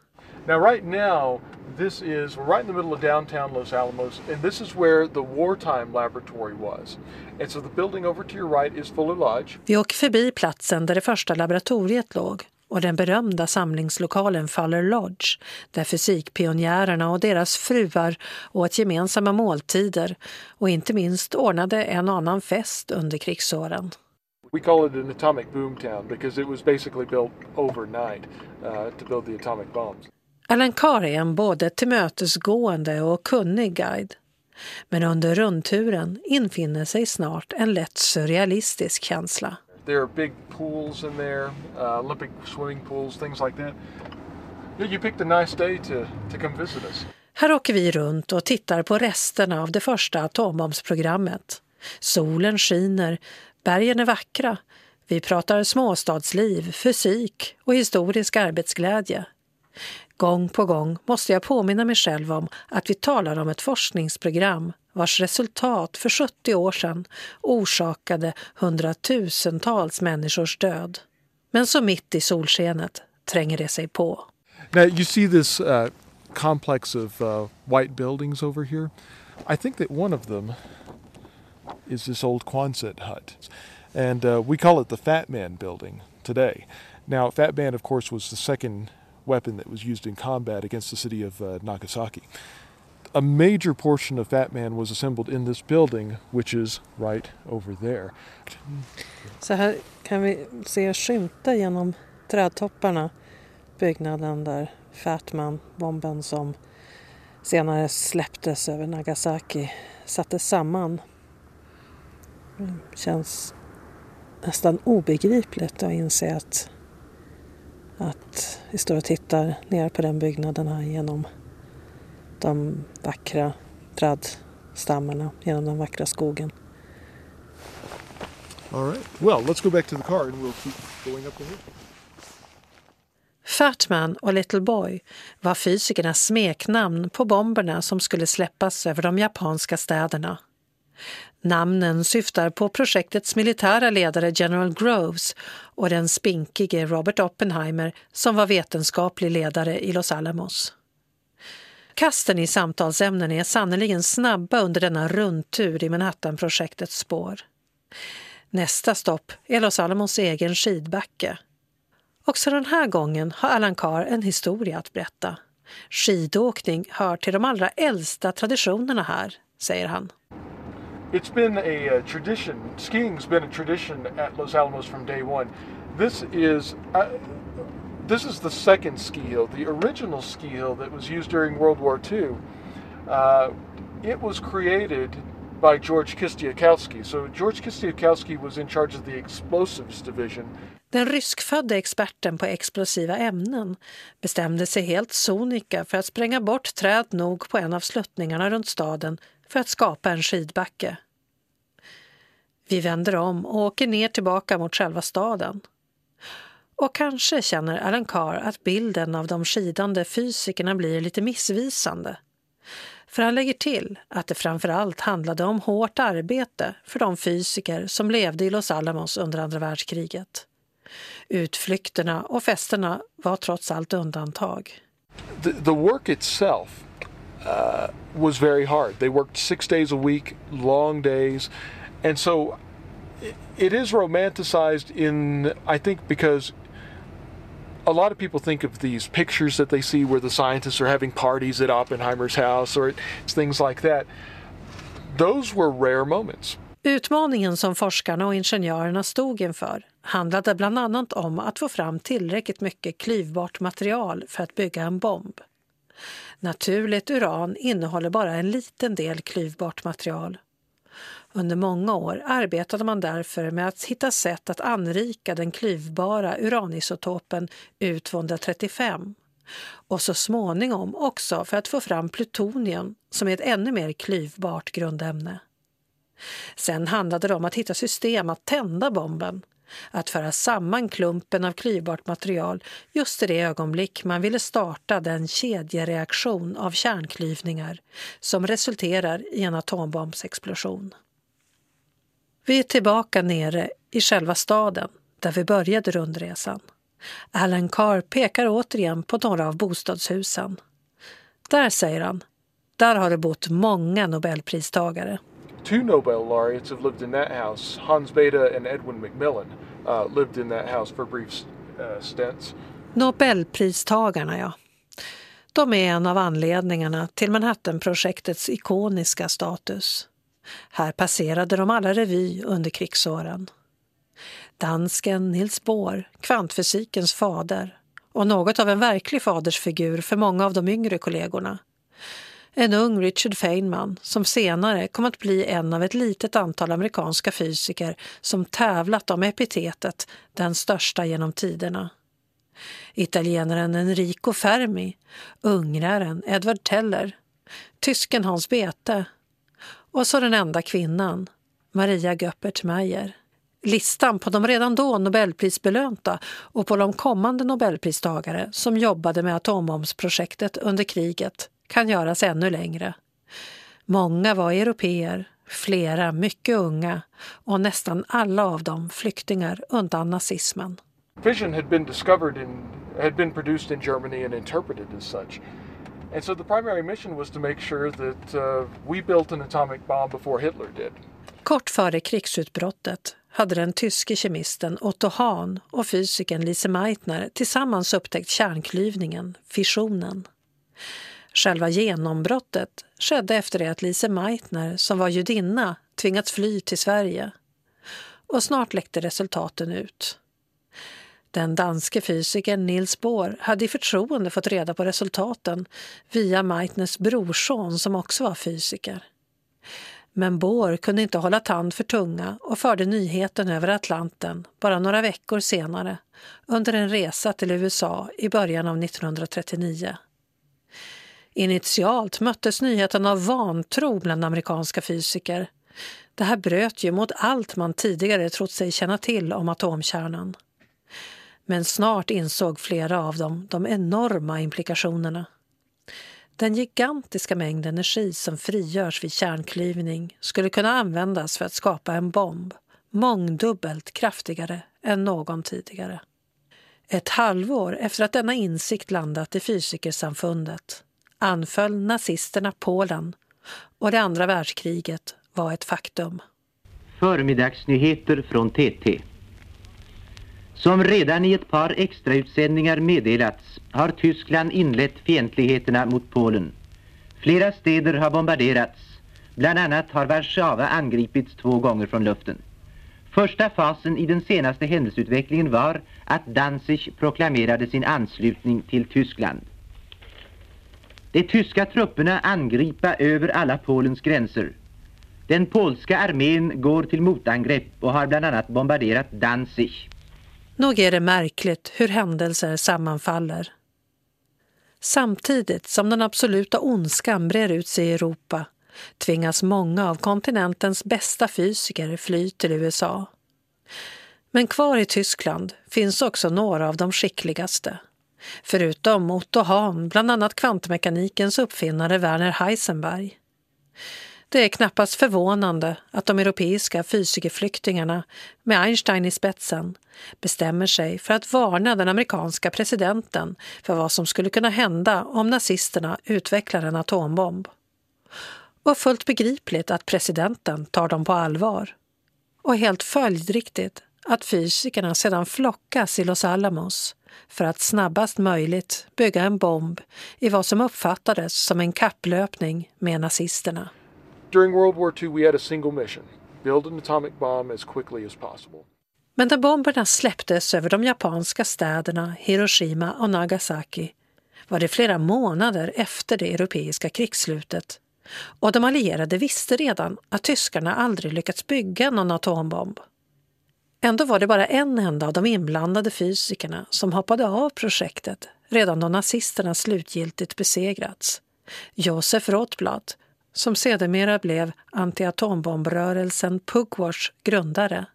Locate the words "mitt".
71.83-72.15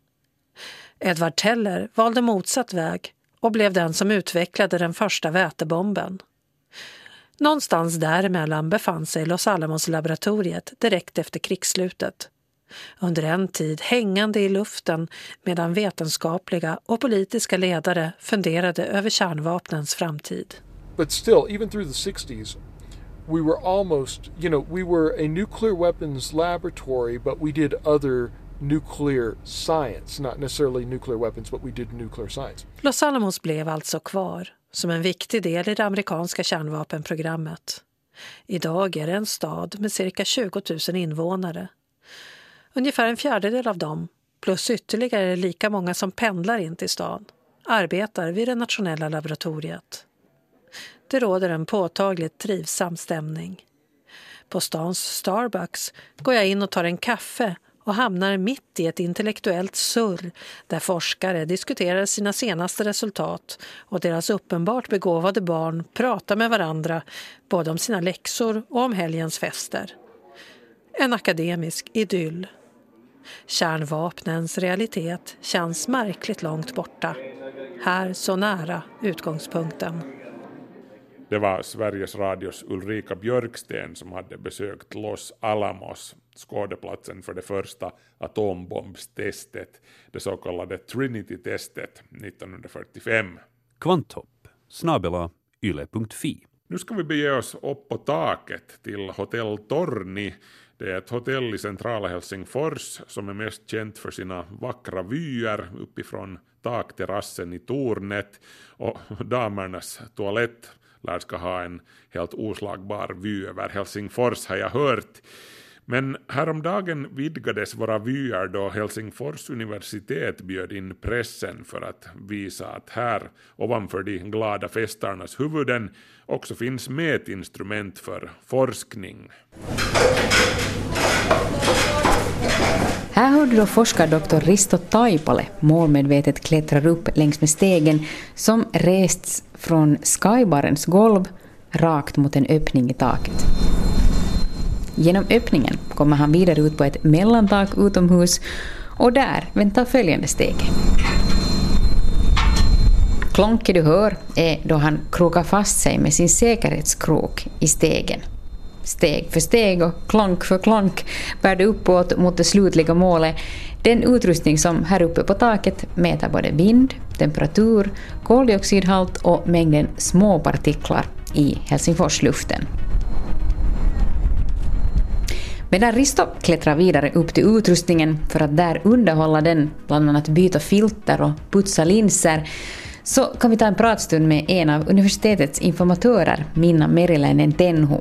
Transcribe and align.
Edward 1.00 1.36
Teller 1.36 1.90
valde 1.96 2.22
motsatt 2.22 2.74
väg 2.74 3.14
och 3.40 3.52
blev 3.52 3.74
den 3.74 3.94
som 3.94 4.12
utvecklade 4.12 4.78
den 4.78 4.94
första 4.94 5.32
vätebomben. 5.32 6.22
Någonstans 7.40 7.96
däremellan 7.96 8.70
befann 8.70 9.06
sig 9.06 9.26
Los 9.26 9.48
Alamos-laboratoriet 9.48 10.74
direkt 10.78 11.18
efter 11.18 11.40
krigsslutet. 11.40 12.30
Under 13.00 13.24
en 13.24 13.48
tid 13.48 13.82
hängande 13.82 14.40
i 14.40 14.50
luften 14.50 15.08
medan 15.44 15.74
vetenskapliga 15.74 16.80
och 16.86 17.00
politiska 17.00 17.58
ledare 17.58 18.12
funderade 18.20 18.86
över 18.86 19.10
kärnvapnens 19.10 19.96
framtid. 19.96 20.56
But 20.98 21.12
still, 21.12 21.46
even 21.50 21.70
through 21.70 21.88
the 21.88 22.12
60s, 22.12 22.58
we 23.30 23.42
were 23.42 23.60
almost, 23.60 24.32
you 24.40 24.50
know, 24.50 24.66
we 24.70 24.84
were 24.84 25.10
a 25.26 25.28
nuclear 25.28 25.76
weapons 25.76 26.34
laboratory, 26.34 27.18
but 27.20 27.40
we 27.40 27.52
did 27.52 27.74
other 27.86 28.32
nuclear 28.60 29.36
science, 29.44 30.20
not 30.20 30.40
necessarily 30.40 30.86
nuclear 30.86 31.18
weapons, 31.18 31.52
but 31.52 31.64
we 31.64 31.72
did 31.72 31.94
nuclear 31.94 32.30
science. 32.30 32.66
Los 32.82 33.04
Alamos 33.04 33.42
blev 33.42 33.70
alltså 33.70 34.00
kvar 34.00 34.50
som 34.72 34.90
en 34.90 35.02
viktig 35.02 35.44
del 35.44 35.70
i 35.70 35.76
det 35.76 35.86
amerikanska 35.86 36.44
kärnvapenprogrammet. 36.44 37.84
Idag 38.48 38.98
är 38.98 39.08
det 39.08 39.14
en 39.14 39.26
stad 39.26 39.76
med 39.80 39.92
cirka 39.92 40.26
20 40.26 40.62
000 40.90 40.98
invånare. 40.98 41.68
Ungefär 42.74 43.08
en 43.08 43.18
fjärdedel 43.18 43.68
av 43.68 43.78
dem, 43.78 44.08
plus 44.42 44.70
ytterligare 44.70 45.36
lika 45.36 45.70
många 45.70 45.94
som 45.94 46.12
pendlar 46.12 46.58
in 46.58 46.76
till 46.76 46.90
stan, 46.90 47.26
arbetar 47.66 48.32
vid 48.32 48.48
det 48.48 48.56
nationella 48.56 49.10
laboratoriet. 49.10 50.06
Det 51.10 51.20
råder 51.20 51.50
en 51.50 51.66
påtagligt 51.66 52.38
trivsam 52.38 52.98
stämning. 52.98 53.66
På 54.50 54.60
stans 54.62 55.00
Starbucks 55.00 55.94
går 56.18 56.34
jag 56.34 56.48
in 56.48 56.62
och 56.62 56.70
tar 56.70 56.84
en 56.84 56.98
kaffe 56.98 57.56
och 57.84 57.94
hamnar 57.96 58.38
mitt 58.38 58.80
i 58.80 58.88
ett 58.88 59.00
intellektuellt 59.00 59.76
surr 59.76 60.32
där 60.68 60.80
forskare 60.80 61.46
diskuterar 61.46 62.06
sina 62.06 62.34
senaste 62.34 62.84
resultat 62.84 63.60
och 63.78 64.00
deras 64.00 64.30
uppenbart 64.30 64.90
begåvade 64.90 65.42
barn 65.42 65.84
pratar 65.94 66.36
med 66.36 66.50
varandra 66.50 67.02
både 67.50 67.72
om 67.72 67.78
sina 67.78 68.02
läxor 68.02 68.64
och 68.70 68.82
om 68.82 68.94
helgens 68.94 69.40
fester. 69.40 69.96
En 70.94 71.14
akademisk 71.14 71.90
idyll. 71.94 72.48
Kärnvapnens 73.48 74.58
realitet 74.58 75.38
känns 75.42 75.88
märkligt 75.88 76.44
långt 76.44 76.76
borta. 76.76 77.16
Här 77.84 78.14
så 78.14 78.36
nära 78.36 78.84
utgångspunkten. 79.02 80.19
Det 81.30 81.40
var 81.40 81.62
Sveriges 81.62 82.16
Radios 82.16 82.64
Ulrika 82.68 83.16
Björksten 83.16 83.96
som 83.96 84.12
hade 84.12 84.38
besökt 84.38 84.96
Los 84.96 85.34
Alamos, 85.40 86.16
skådeplatsen 86.36 87.22
för 87.22 87.34
det 87.34 87.42
första 87.42 87.92
atombombstestet, 88.18 89.82
det 90.12 90.20
så 90.20 90.38
kallade 90.38 90.78
Trinity-testet 90.78 92.04
1945. 92.26 93.40
Kvanthopp 93.80 94.48
snabela 94.70 95.30
yle.fi. 95.62 96.46
Nu 96.68 96.78
ska 96.78 96.96
vi 96.96 97.04
bege 97.04 97.32
oss 97.32 97.56
upp 97.56 97.90
på 97.90 97.98
taket 97.98 98.84
till 98.84 99.10
Hotell 99.10 99.58
Torni. 99.58 100.36
Det 100.78 100.92
är 100.92 100.98
ett 100.98 101.10
hotell 101.10 101.56
i 101.56 101.58
centrala 101.58 102.08
Helsingfors 102.08 103.02
som 103.08 103.30
är 103.30 103.34
mest 103.34 103.70
känt 103.70 103.98
för 103.98 104.12
sina 104.12 104.46
vackra 104.62 105.04
vyer 105.04 105.72
uppifrån 105.80 106.40
takterrassen 106.62 107.54
i 107.54 107.60
tornet 107.60 108.40
och 108.68 109.26
damernas 109.26 110.02
toalett 110.16 110.79
lär 111.04 111.20
ska 111.20 111.38
ha 111.38 111.64
en 111.64 111.82
helt 112.10 112.34
oslagbar 112.34 113.16
vy 113.16 113.46
över 113.46 113.70
Helsingfors 113.70 114.46
har 114.46 114.56
jag 114.56 114.70
hört. 114.70 115.22
Men 115.92 116.18
häromdagen 116.28 117.16
vidgades 117.16 117.76
våra 117.76 118.00
vyer 118.00 118.48
då 118.48 118.70
Helsingfors 118.70 119.50
universitet 119.50 120.42
bjöd 120.42 120.72
in 120.72 120.96
pressen 120.96 121.64
för 121.64 121.82
att 121.82 122.08
visa 122.30 122.68
att 122.68 122.90
här, 122.90 123.30
ovanför 123.56 124.04
de 124.04 124.18
glada 124.18 124.68
festarnas 124.68 125.40
huvuden, 125.40 125.90
också 126.26 126.56
finns 126.56 126.90
mätinstrument 126.90 128.00
för 128.00 128.30
forskning. 128.46 129.30
Här 133.20 133.32
hörde 133.32 133.56
då 133.56 133.66
forskardoktor 133.66 134.40
Risto 134.40 134.78
Taipale 134.78 135.46
målmedvetet 135.60 136.40
klättrar 136.40 136.88
upp 136.88 137.10
längs 137.18 137.42
med 137.42 137.50
stegen 137.50 138.06
som 138.36 138.66
rests 138.74 139.44
från 139.54 139.98
skybarens 139.98 140.86
golv 140.86 141.28
rakt 141.72 142.18
mot 142.18 142.36
en 142.36 142.46
öppning 142.46 142.90
i 142.90 142.94
taket. 142.94 143.46
Genom 144.96 145.26
öppningen 145.30 145.78
kommer 145.94 146.16
han 146.18 146.32
vidare 146.32 146.62
ut 146.62 146.78
på 146.78 146.84
ett 146.84 147.04
mellantak 147.04 147.70
utomhus 147.78 148.42
och 148.98 149.14
där 149.14 149.50
väntar 149.54 149.86
följande 149.86 150.28
steg. 150.28 150.56
Klonket 153.34 153.76
du 153.76 153.82
hör 153.82 154.18
är 154.36 154.60
då 154.64 154.76
han 154.76 155.00
krokar 155.12 155.44
fast 155.44 155.80
sig 155.80 155.98
med 155.98 156.14
sin 156.14 156.30
säkerhetskrok 156.30 157.48
i 157.60 157.68
stegen. 157.68 158.20
Steg 158.90 159.28
för 159.32 159.40
steg 159.40 159.82
och 159.82 159.94
klonk 160.08 160.44
för 160.44 160.58
klonk 160.58 161.06
bär 161.42 161.56
det 161.56 161.66
uppåt 161.66 162.18
mot 162.18 162.38
det 162.38 162.44
slutliga 162.44 162.94
målet. 162.94 163.36
Den 163.82 164.04
utrustning 164.04 164.58
som 164.58 164.84
här 164.84 165.02
uppe 165.02 165.24
på 165.24 165.34
taket 165.34 165.86
mäter 165.96 166.30
både 166.30 166.52
vind, 166.52 166.94
temperatur, 167.18 167.92
koldioxidhalt 168.24 169.18
och 169.18 169.48
mängden 169.48 169.88
småpartiklar 169.98 171.06
i 171.34 171.58
Helsingforsluften. 171.66 172.66
Medan 175.70 175.92
Risto 175.92 176.24
klättrar 176.42 176.76
vidare 176.76 177.12
upp 177.14 177.34
till 177.34 177.58
utrustningen 177.58 178.20
för 178.30 178.40
att 178.40 178.58
där 178.58 178.82
underhålla 178.84 179.42
den, 179.42 179.72
bland 179.88 180.10
annat 180.10 180.30
byta 180.30 180.60
filter 180.60 181.22
och 181.22 181.32
putsa 181.52 181.84
linser, 181.84 182.50
så 183.04 183.26
kan 183.26 183.52
vi 183.52 183.58
ta 183.58 183.66
en 183.66 183.76
pratstund 183.76 184.28
med 184.28 184.46
en 184.48 184.70
av 184.70 184.90
universitetets 184.90 185.60
informatörer, 185.60 186.46
Minna 186.54 186.88
Meriläinen 186.88 187.52
Tenhu. 187.52 187.98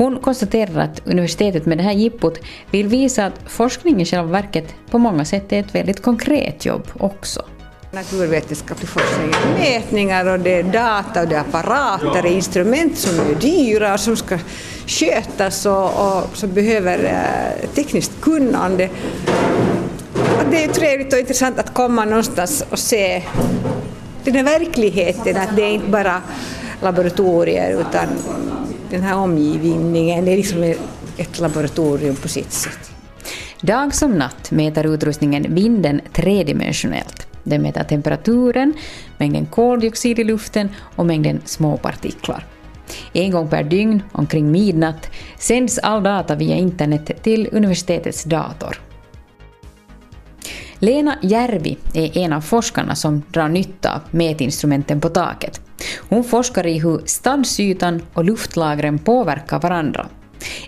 Hon 0.00 0.18
konstaterar 0.18 0.82
att 0.82 1.00
universitetet 1.04 1.66
med 1.66 1.78
det 1.78 1.84
här 1.84 1.92
jippot 1.92 2.38
vill 2.70 2.88
visa 2.88 3.26
att 3.26 3.40
forskning 3.46 4.00
i 4.00 4.04
själva 4.04 4.30
verket 4.30 4.74
på 4.90 4.98
många 4.98 5.24
sätt 5.24 5.52
är 5.52 5.60
ett 5.60 5.74
väldigt 5.74 6.02
konkret 6.02 6.64
jobb 6.64 6.86
också. 6.98 7.42
Naturvetenskaplig 7.92 8.88
forskning 8.88 9.30
är 9.30 9.58
mätningar 9.58 10.26
och 10.26 10.40
det 10.40 10.54
är 10.54 10.62
data 10.62 11.22
och 11.22 11.28
det 11.28 11.36
är 11.36 11.40
apparater, 11.40 12.26
instrument 12.26 12.98
som 12.98 13.20
är 13.20 13.34
dyra 13.34 13.94
och 13.94 14.00
som 14.00 14.16
ska 14.16 14.38
skötas 14.86 15.66
och, 15.66 15.84
och 15.84 16.36
som 16.36 16.52
behöver 16.52 17.04
eh, 17.04 17.68
tekniskt 17.68 18.20
kunnande. 18.20 18.88
Och 20.14 20.50
det 20.50 20.64
är 20.64 20.68
trevligt 20.68 21.12
och 21.12 21.18
intressant 21.18 21.58
att 21.58 21.74
komma 21.74 22.04
någonstans 22.04 22.64
och 22.70 22.78
se 22.78 23.22
den 24.24 24.34
här 24.34 24.44
verkligheten, 24.44 25.36
att 25.36 25.56
det 25.56 25.62
är 25.62 25.70
inte 25.70 25.88
bara 25.88 26.22
laboratorier 26.82 27.80
utan 27.80 28.08
den 28.90 29.02
här 29.02 29.16
omgivningen, 29.16 30.24
det 30.24 30.32
är 30.32 30.36
liksom 30.36 30.74
ett 31.16 31.38
laboratorium 31.40 32.16
på 32.16 32.28
sitt 32.28 32.52
sätt. 32.52 32.90
Dag 33.60 33.94
som 33.94 34.12
natt 34.12 34.50
mäter 34.50 34.94
utrustningen 34.94 35.54
vinden 35.54 36.00
tredimensionellt. 36.12 37.26
Den 37.44 37.62
mäter 37.62 37.84
temperaturen, 37.84 38.72
mängden 39.18 39.46
koldioxid 39.46 40.18
i 40.18 40.24
luften 40.24 40.68
och 40.96 41.06
mängden 41.06 41.40
småpartiklar. 41.44 42.46
En 43.12 43.30
gång 43.30 43.48
per 43.48 43.62
dygn, 43.62 44.02
omkring 44.12 44.50
midnatt, 44.50 45.10
sänds 45.38 45.78
all 45.78 46.02
data 46.02 46.34
via 46.34 46.56
internet 46.56 47.22
till 47.22 47.48
universitetets 47.52 48.24
dator. 48.24 48.89
Lena 50.82 51.18
Järvi 51.22 51.76
är 51.94 52.18
en 52.18 52.32
av 52.32 52.40
forskarna 52.40 52.94
som 52.94 53.22
drar 53.30 53.48
nytta 53.48 53.94
av 53.94 54.00
mätinstrumenten 54.10 55.00
på 55.00 55.08
taket. 55.08 55.60
Hon 56.08 56.24
forskar 56.24 56.66
i 56.66 56.78
hur 56.78 57.00
stadsytan 57.04 58.02
och 58.14 58.24
luftlagren 58.24 58.98
påverkar 58.98 59.60
varandra. 59.60 60.06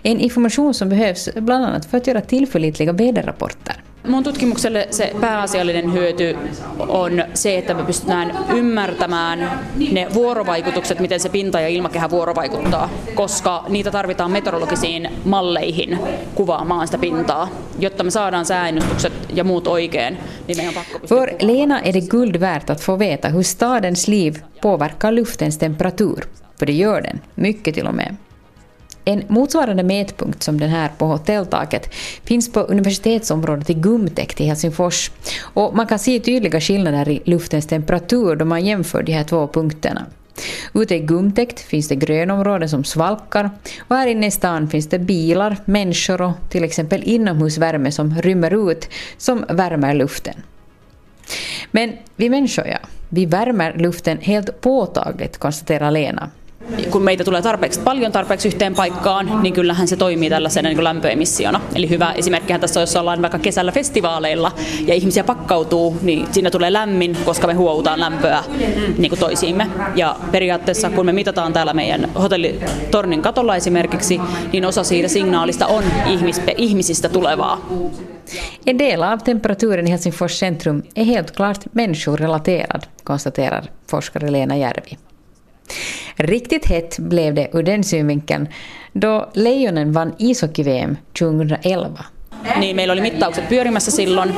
En 0.03 0.19
information 0.19 0.73
som 0.73 0.89
behövs 0.89 1.29
bland 1.35 1.65
annat 1.65 1.85
för 1.85 1.97
att 1.97 2.07
göra 2.07 2.21
tillförlitliga 2.21 2.91
väderrapporter. 2.91 3.83
Mun 4.07 4.23
tutkimukselle 4.23 4.87
se 4.91 5.11
pääasiallinen 5.21 5.93
hyöty 5.93 6.37
on 6.79 7.23
se, 7.33 7.57
että 7.57 7.73
me 7.73 7.83
pystytään 7.83 8.37
ymmärtämään 8.55 9.59
ne 9.91 10.07
vuorovaikutukset, 10.13 10.99
miten 10.99 11.19
se 11.19 11.29
pinta 11.29 11.59
ja 11.59 11.67
ilmakehä 11.67 12.09
vuorovaikuttaa, 12.09 12.89
koska 13.15 13.65
niitä 13.69 13.91
tarvitaan 13.91 14.31
meteorologisiin 14.31 15.09
malleihin 15.25 15.99
kuvaamaan 16.35 16.87
sitä 16.87 16.97
pintaa. 16.97 17.49
Jotta 17.79 18.03
me 18.03 18.11
saadaan 18.11 18.45
sääennustukset 18.45 19.13
ja 19.33 19.43
muut 19.43 19.67
oikein, 19.67 20.17
niin 20.47 20.57
meidän 20.57 20.77
on 20.77 20.83
pakko 20.83 21.07
För 21.07 21.29
Lena 21.41 21.79
är 21.79 21.93
det 21.93 22.09
guld 22.09 22.39
värt 22.39 22.69
att 22.69 22.81
få 22.81 22.99
veta 22.99 23.29
hur 23.29 23.43
stadens 23.43 24.07
liv 24.07 24.35
påverkar 24.61 25.11
luftens 25.11 25.57
temperatur. 25.57 26.25
För 26.59 26.65
det 26.65 26.73
gör 26.73 27.01
den, 27.01 27.21
mycket 27.35 27.75
till 27.75 27.87
och 27.87 27.95
med. 27.95 28.15
En 29.05 29.23
motsvarande 29.27 29.83
mätpunkt 29.83 30.43
som 30.43 30.59
den 30.59 30.69
här 30.69 30.91
på 30.97 31.05
hotelltaket 31.05 31.93
finns 32.23 32.51
på 32.51 32.59
universitetsområdet 32.59 33.69
i 33.69 33.73
Gumtäkt 33.73 34.41
i 34.41 34.45
Helsingfors. 34.45 35.11
Och 35.41 35.75
man 35.75 35.87
kan 35.87 35.99
se 35.99 36.19
tydliga 36.19 36.61
skillnader 36.61 37.09
i 37.09 37.21
luftens 37.25 37.67
temperatur 37.67 38.35
då 38.35 38.45
man 38.45 38.65
jämför 38.65 39.03
de 39.03 39.11
här 39.11 39.23
två 39.23 39.47
punkterna. 39.47 40.05
Ute 40.73 40.95
i 40.95 40.99
Gumtäkt 40.99 41.59
finns 41.59 41.87
det 41.87 41.95
grönområden 41.95 42.69
som 42.69 42.83
svalkar 42.83 43.49
och 43.79 43.95
här 43.95 44.07
inne 44.07 44.27
i 44.27 44.31
stan 44.31 44.69
finns 44.69 44.89
det 44.89 44.99
bilar, 44.99 45.57
människor 45.65 46.21
och 46.21 46.33
till 46.49 46.63
exempel 46.63 47.03
inomhusvärme 47.03 47.91
som 47.91 48.21
rymmer 48.21 48.71
ut, 48.71 48.89
som 49.17 49.45
värmer 49.49 49.93
luften. 49.93 50.35
Men 51.71 51.93
vi 52.15 52.29
människor, 52.29 52.67
ja, 52.67 52.77
vi 53.09 53.25
värmer 53.25 53.73
luften 53.77 54.17
helt 54.21 54.61
påtagligt, 54.61 55.37
konstaterar 55.37 55.91
Lena. 55.91 56.29
Kun 56.89 57.03
meitä 57.03 57.23
tulee 57.23 57.41
tarpeeksi 57.41 57.79
paljon 57.79 58.11
tarpeeksi 58.11 58.47
yhteen 58.47 58.75
paikkaan, 58.75 59.39
niin 59.41 59.53
kyllähän 59.53 59.87
se 59.87 59.95
toimii 59.95 60.29
tällaisena 60.29 60.69
niin 60.69 60.83
lämpöemissiona. 60.83 61.61
Eli 61.75 61.89
hyvä 61.89 62.11
esimerkkihän 62.11 62.61
tässä 62.61 62.79
on, 62.79 62.81
jos 62.81 62.95
ollaan 62.95 63.21
vaikka 63.21 63.39
kesällä 63.39 63.71
festivaaleilla 63.71 64.51
ja 64.85 64.93
ihmisiä 64.93 65.23
pakkautuu, 65.23 65.97
niin 66.01 66.27
siinä 66.31 66.51
tulee 66.51 66.73
lämmin, 66.73 67.17
koska 67.25 67.47
me 67.47 67.53
huoutaan 67.53 67.99
lämpöä 67.99 68.43
niin 68.97 69.09
kuin 69.09 69.19
toisiimme. 69.19 69.67
Ja 69.95 70.15
periaatteessa 70.31 70.89
kun 70.89 71.05
me 71.05 71.11
mitataan 71.11 71.53
täällä 71.53 71.73
meidän 71.73 72.09
hotellitornin 72.21 73.21
katolla 73.21 73.55
esimerkiksi, 73.55 74.19
niin 74.53 74.65
osa 74.65 74.83
siitä 74.83 75.07
signaalista 75.07 75.67
on 75.67 75.83
ihmis, 76.07 76.41
ihmisistä 76.57 77.09
tulevaa. 77.09 77.61
En 78.67 78.79
del 78.79 79.01
av 79.01 79.19
temperaturen 79.23 79.87
i 79.87 79.91
Helsingfors 79.91 80.39
centrum 80.39 80.83
är 80.95 81.05
helt 81.05 81.31
klart 81.31 81.65
människorelaterad, 81.73 82.81
konstaterar 83.03 83.63
forskare 83.91 84.31
Lena 84.31 84.55
Järvi. 84.55 84.97
Riktigt 86.17 86.65
hett 86.65 86.99
blev 86.99 87.35
det 87.35 87.49
ur 87.53 87.63
den 87.63 87.83
synvinkeln 87.83 88.47
då 88.93 89.29
Lejonen 89.33 89.93
vann 89.93 90.15
ishockey-VM 90.19 90.97
2011. 91.19 92.05
Niin 92.55 92.75
meillä 92.75 92.93
oli 92.93 93.01
mittaukset 93.01 93.49
pyörimässä 93.49 93.91
silloin 93.91 94.33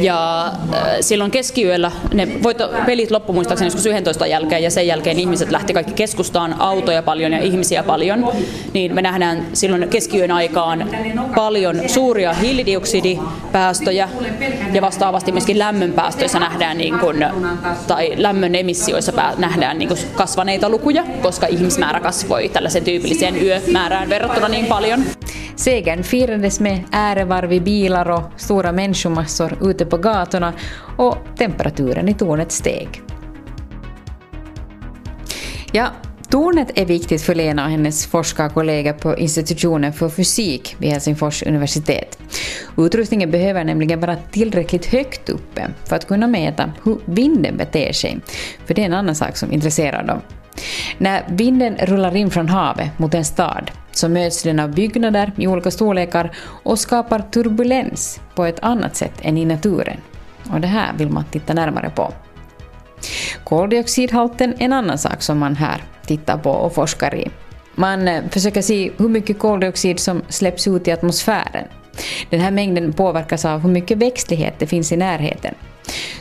Ja 0.00 0.46
äh, 0.46 0.82
silloin 1.00 1.30
keskiyöllä 1.30 1.92
ne 2.14 2.28
voitto, 2.42 2.70
pelit 2.86 3.10
loppu 3.10 3.32
muistaakseni 3.32 3.66
joskus 3.66 3.86
11 3.86 4.26
jälkeen 4.26 4.62
ja 4.62 4.70
sen 4.70 4.86
jälkeen 4.86 5.18
ihmiset 5.18 5.50
lähti 5.50 5.72
kaikki 5.72 5.92
keskustaan, 5.92 6.60
autoja 6.60 7.02
paljon 7.02 7.32
ja 7.32 7.38
ihmisiä 7.38 7.82
paljon. 7.82 8.32
Niin 8.72 8.94
me 8.94 9.02
nähdään 9.02 9.46
silloin 9.52 9.88
keskiyön 9.88 10.30
aikaan 10.30 10.90
paljon 11.34 11.80
suuria 11.86 12.32
hiilidioksidipäästöjä 12.32 14.08
ja 14.72 14.82
vastaavasti 14.82 15.32
myöskin 15.32 15.58
lämmönpäästöissä 15.58 16.38
nähdään 16.38 16.78
niin 16.78 16.98
kuin, 16.98 17.26
tai 17.86 18.12
lämmön 18.16 18.54
emissioissa 18.54 19.12
nähdään 19.36 19.78
niin 19.78 19.88
kuin 19.88 20.00
kasvaneita 20.14 20.68
lukuja, 20.68 21.04
koska 21.22 21.46
ihmismäärä 21.46 22.00
kasvoi 22.00 22.48
tällaisen 22.48 22.84
tyypilliseen 22.84 23.42
yömäärään 23.42 24.08
verrattuna 24.08 24.48
niin 24.48 24.66
paljon. 24.66 25.04
Segern 25.58 26.02
firades 26.02 26.60
med 26.60 26.84
ärevarv 26.92 27.52
i 27.52 27.60
bilar 27.60 28.10
och 28.10 28.22
stora 28.36 28.72
människomassor 28.72 29.70
ute 29.70 29.86
på 29.86 29.96
gatorna 29.96 30.52
och 30.96 31.16
temperaturen 31.38 32.08
i 32.08 32.14
tornet 32.14 32.52
steg. 32.52 33.02
Ja, 35.72 35.86
tornet 36.30 36.78
är 36.78 36.84
viktigt 36.84 37.22
för 37.22 37.34
Lena 37.34 37.64
och 37.64 37.70
hennes 37.70 38.06
forskarkollegor 38.06 38.92
på 38.92 39.16
institutionen 39.16 39.92
för 39.92 40.08
fysik 40.08 40.76
vid 40.78 40.90
Helsingfors 40.90 41.42
universitet. 41.42 42.18
Utrustningen 42.76 43.30
behöver 43.30 43.64
nämligen 43.64 44.00
vara 44.00 44.16
tillräckligt 44.16 44.86
högt 44.86 45.28
uppe 45.28 45.70
för 45.84 45.96
att 45.96 46.08
kunna 46.08 46.26
mäta 46.26 46.72
hur 46.84 46.98
vinden 47.04 47.56
beter 47.56 47.92
sig, 47.92 48.20
för 48.66 48.74
det 48.74 48.82
är 48.82 48.86
en 48.86 48.94
annan 48.94 49.14
sak 49.14 49.36
som 49.36 49.52
intresserar 49.52 50.04
dem. 50.04 50.20
När 50.98 51.24
vinden 51.28 51.76
rullar 51.76 52.16
in 52.16 52.30
från 52.30 52.48
havet 52.48 52.98
mot 52.98 53.14
en 53.14 53.24
stad 53.24 53.70
så 53.92 54.08
möts 54.08 54.42
den 54.42 54.60
av 54.60 54.74
byggnader 54.74 55.32
i 55.36 55.46
olika 55.46 55.70
storlekar 55.70 56.30
och 56.62 56.78
skapar 56.78 57.18
turbulens 57.18 58.20
på 58.34 58.44
ett 58.44 58.60
annat 58.60 58.96
sätt 58.96 59.14
än 59.22 59.38
i 59.38 59.44
naturen. 59.44 59.96
Och 60.52 60.60
det 60.60 60.66
här 60.66 60.92
vill 60.96 61.10
man 61.10 61.24
titta 61.24 61.54
närmare 61.54 61.90
på. 61.90 62.12
Koldioxidhalten 63.44 64.54
är 64.58 64.64
en 64.64 64.72
annan 64.72 64.98
sak 64.98 65.22
som 65.22 65.38
man 65.38 65.56
här 65.56 65.82
tittar 66.06 66.38
på 66.38 66.50
och 66.50 66.74
forskar 66.74 67.14
i. 67.14 67.30
Man 67.74 68.08
eh, 68.08 68.22
försöker 68.30 68.62
se 68.62 68.90
hur 68.96 69.08
mycket 69.08 69.38
koldioxid 69.38 70.00
som 70.00 70.22
släpps 70.28 70.66
ut 70.66 70.88
i 70.88 70.92
atmosfären. 70.92 71.64
Den 72.30 72.40
här 72.40 72.50
mängden 72.50 72.92
påverkas 72.92 73.44
av 73.44 73.60
hur 73.60 73.70
mycket 73.70 73.98
växtlighet 73.98 74.54
det 74.58 74.66
finns 74.66 74.92
i 74.92 74.96
närheten. 74.96 75.54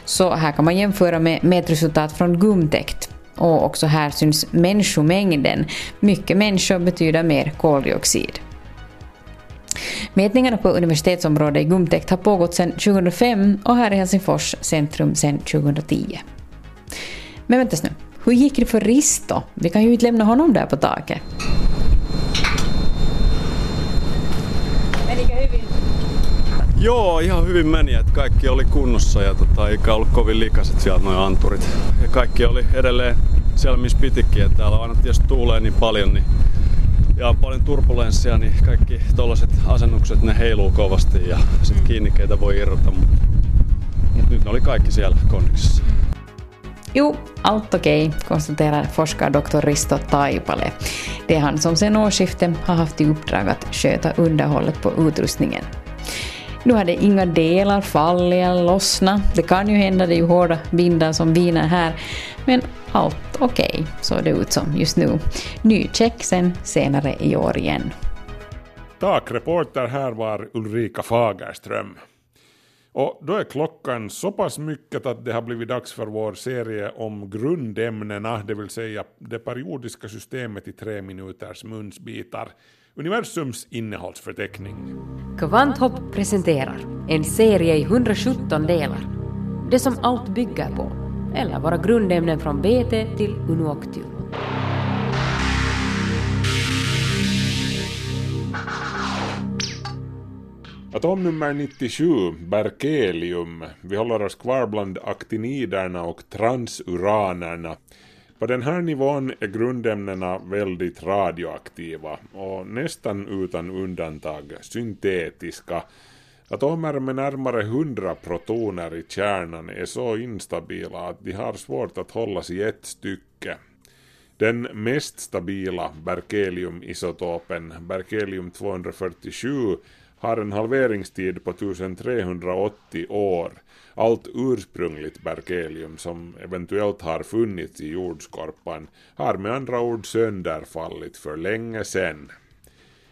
Så 0.06 0.36
här 0.36 0.52
kan 0.52 0.66
man 0.66 0.78
jämföra 0.78 1.20
med 1.20 1.44
mätresultat 1.44 2.12
från 2.12 2.40
gumtäkt 2.40 3.10
och 3.38 3.66
också 3.66 3.88
här 3.88 4.10
syns 4.10 4.52
människomängden. 4.52 5.66
Mycket 6.00 6.38
människor 6.38 6.80
betyder 6.80 7.24
mer 7.24 7.54
koldioxid. 7.58 8.40
Mätningarna 10.14 10.58
på 10.58 10.70
universitetsområdet 10.70 11.62
i 11.62 11.66
Gumtäkt 11.66 12.10
har 12.10 12.18
pågått 12.18 12.54
sedan 12.54 12.72
2005 12.72 13.60
och 13.64 13.76
här 13.76 13.92
i 13.92 13.96
Helsingfors 13.96 14.56
centrum 14.62 15.16
sedan 15.16 15.38
2010. 15.38 16.20
Men 17.48 17.60
vänta 17.60 17.78
nu, 17.84 17.90
hur 18.24 18.34
gick 18.34 18.56
det 18.56 18.66
för 18.66 18.80
Risto? 18.80 19.42
Vi 19.54 19.70
kan 19.70 19.84
ju 19.84 19.94
inte 19.94 20.06
lämna 20.06 20.24
honom 20.24 20.54
där 20.54 20.66
på 20.66 20.78
taket. 20.78 21.22
Joo, 26.80 27.19
ihan 27.19 27.47
hyvin 27.47 27.67
meni, 27.67 27.93
että 27.93 28.11
kaikki 28.11 28.49
oli 28.49 28.65
kunnossa 28.65 29.21
ja 29.21 29.36
tota, 29.36 29.69
eikä 29.69 29.93
ollut 29.93 30.07
kovin 30.11 30.39
likaset 30.39 30.80
sieltä 30.80 31.03
noin 31.03 31.17
anturit. 31.17 31.69
Ja 32.01 32.07
kaikki 32.07 32.45
oli 32.45 32.65
edelleen 32.73 33.15
siellä 33.55 33.78
missä 33.78 33.97
pitikin, 34.01 34.43
että 34.43 34.57
täällä 34.57 34.78
aina 34.78 34.95
tietysti 34.95 35.28
tuulee 35.28 35.59
niin 35.59 35.73
paljon 35.73 36.13
niin, 36.13 36.25
ja 37.15 37.36
paljon 37.41 37.61
turbulenssia, 37.61 38.38
niin 38.38 38.53
kaikki 38.65 39.01
tollaset 39.15 39.49
asennukset 39.67 40.21
ne 40.21 40.38
heiluu 40.38 40.71
kovasti 40.71 41.30
ja 41.30 41.38
sit 41.63 41.82
kiinnikkeitä 41.82 42.39
voi 42.39 42.57
irrota, 42.57 42.91
mutta 42.91 43.17
nyt 44.30 44.43
ne 44.43 44.49
oli 44.49 44.61
kaikki 44.61 44.91
siellä 44.91 45.17
kondiksessa. 45.28 45.84
Jo, 46.93 47.15
allt 47.43 47.73
okej, 47.73 48.09
konstaterar 48.30 48.88
forskar 48.88 49.34
Dr. 49.34 49.59
Risto 49.59 49.99
Taipale. 49.99 50.73
Det 51.28 51.36
är 51.36 51.39
han 51.39 51.57
som 51.57 51.75
sen 51.75 51.97
årsskiftet 51.97 52.57
har 52.65 52.75
haft 52.75 53.01
i 53.01 53.05
uppdrag 53.09 53.49
att 53.49 53.67
sköta 53.71 54.13
underhållet 54.17 54.82
på 54.82 54.93
utrustningen. 55.07 55.63
Nu 56.68 56.74
hade 56.74 56.93
inga 56.93 57.26
delar 57.26 57.82
fallit 57.82 58.34
eller 58.34 58.63
lossnat. 58.63 59.36
Det 59.36 59.41
kan 59.41 59.68
ju 59.68 59.76
hända, 59.76 60.05
det 60.05 60.13
är 60.13 60.18
ju 60.18 60.26
hårda 60.26 60.57
vindar 60.72 61.11
som 61.13 61.34
viner 61.34 61.68
här. 61.68 61.93
Men 62.45 62.61
allt 62.91 63.38
okej, 63.39 63.70
okay, 63.74 63.86
såg 64.01 64.24
det 64.24 64.30
ut 64.30 64.51
som 64.51 64.76
just 64.76 64.97
nu. 64.97 65.20
Ny 65.61 65.88
check 65.93 66.24
sen 66.24 66.53
senare 66.63 67.15
i 67.20 67.36
år 67.36 67.57
igen. 67.57 67.93
Takreporter 68.99 69.88
här 69.88 70.11
var 70.11 70.49
Ulrika 70.53 71.03
Fagerström. 71.03 71.97
Och 72.91 73.20
då 73.22 73.34
är 73.34 73.43
klockan 73.43 74.09
så 74.09 74.32
pass 74.32 74.59
mycket 74.59 75.05
att 75.05 75.26
det 75.26 75.34
har 75.34 75.41
blivit 75.41 75.68
dags 75.68 75.93
för 75.93 76.05
vår 76.05 76.34
serie 76.34 76.89
om 76.89 77.30
grundämnena, 77.30 78.43
det 78.47 78.53
vill 78.53 78.70
säga 78.70 79.03
det 79.18 79.39
periodiska 79.39 80.07
systemet 80.07 80.68
i 80.68 80.72
tre 80.72 81.01
minuters 81.01 81.63
munsbitar. 81.63 82.49
Universums 83.00 83.68
innehållsförteckning. 83.70 84.76
Kvanthopp 85.39 86.14
presenterar 86.14 86.80
en 87.10 87.24
serie 87.24 87.76
i 87.76 87.82
117 87.82 88.68
delar. 88.68 89.00
Det 89.72 89.80
som 89.80 89.95
allt 90.02 90.30
bygger 90.30 90.76
på, 90.76 90.91
eller 91.36 91.60
våra 91.60 91.78
grundämnen 91.78 92.39
från 92.39 92.62
BT 92.62 93.18
till 93.18 93.36
Unuoctium. 93.50 94.06
Atomnummer 100.93 101.54
97, 101.54 102.32
berkelium. 102.32 103.64
Vi 103.82 103.95
håller 103.95 104.22
oss 104.22 104.36
kvar 104.36 104.68
bland 104.68 104.98
aktiniderna 105.04 106.04
och 106.04 106.30
transuranerna. 106.30 107.78
På 108.40 108.46
den 108.46 108.62
här 108.62 108.82
nivån 108.82 109.34
är 109.40 109.48
grundämnena 109.48 110.38
väldigt 110.38 111.04
radioaktiva 111.04 112.20
och 112.34 112.68
nästan 112.68 113.44
utan 113.44 113.70
undantag 113.70 114.54
syntetiska. 114.62 115.84
Atomer 116.50 117.00
med 117.00 117.16
närmare 117.16 117.62
100 117.62 118.16
protoner 118.16 118.96
i 118.96 119.04
kärnan 119.08 119.70
är 119.70 119.86
så 119.86 120.18
instabila 120.18 121.10
att 121.10 121.18
de 121.20 121.32
har 121.32 121.54
svårt 121.54 121.98
att 121.98 122.12
hållas 122.12 122.50
i 122.50 122.64
ett 122.64 122.86
stycke. 122.86 123.58
Den 124.38 124.62
mest 124.62 125.20
stabila 125.20 125.92
berkeliumisotopen, 126.04 127.74
berkelium 127.82 128.52
247, 128.52 129.78
har 130.20 130.38
en 130.38 130.52
halveringstid 130.52 131.44
på 131.44 131.52
1380 131.52 133.06
år 133.10 133.52
allt 133.98 134.28
ursprungligt 134.34 135.22
berkelium 135.24 135.98
som 135.98 136.36
eventuellt 136.41 137.02
har 137.02 137.24
funnits 137.24 137.82
i 137.82 137.88
jordskorpan 137.88 138.88
har 139.16 139.38
med 139.38 139.52
andra 139.52 139.82
ord 139.82 140.08
sönderfallit 140.08 141.18
för 141.18 141.38
länge 141.38 141.84
sedan. 141.84 142.32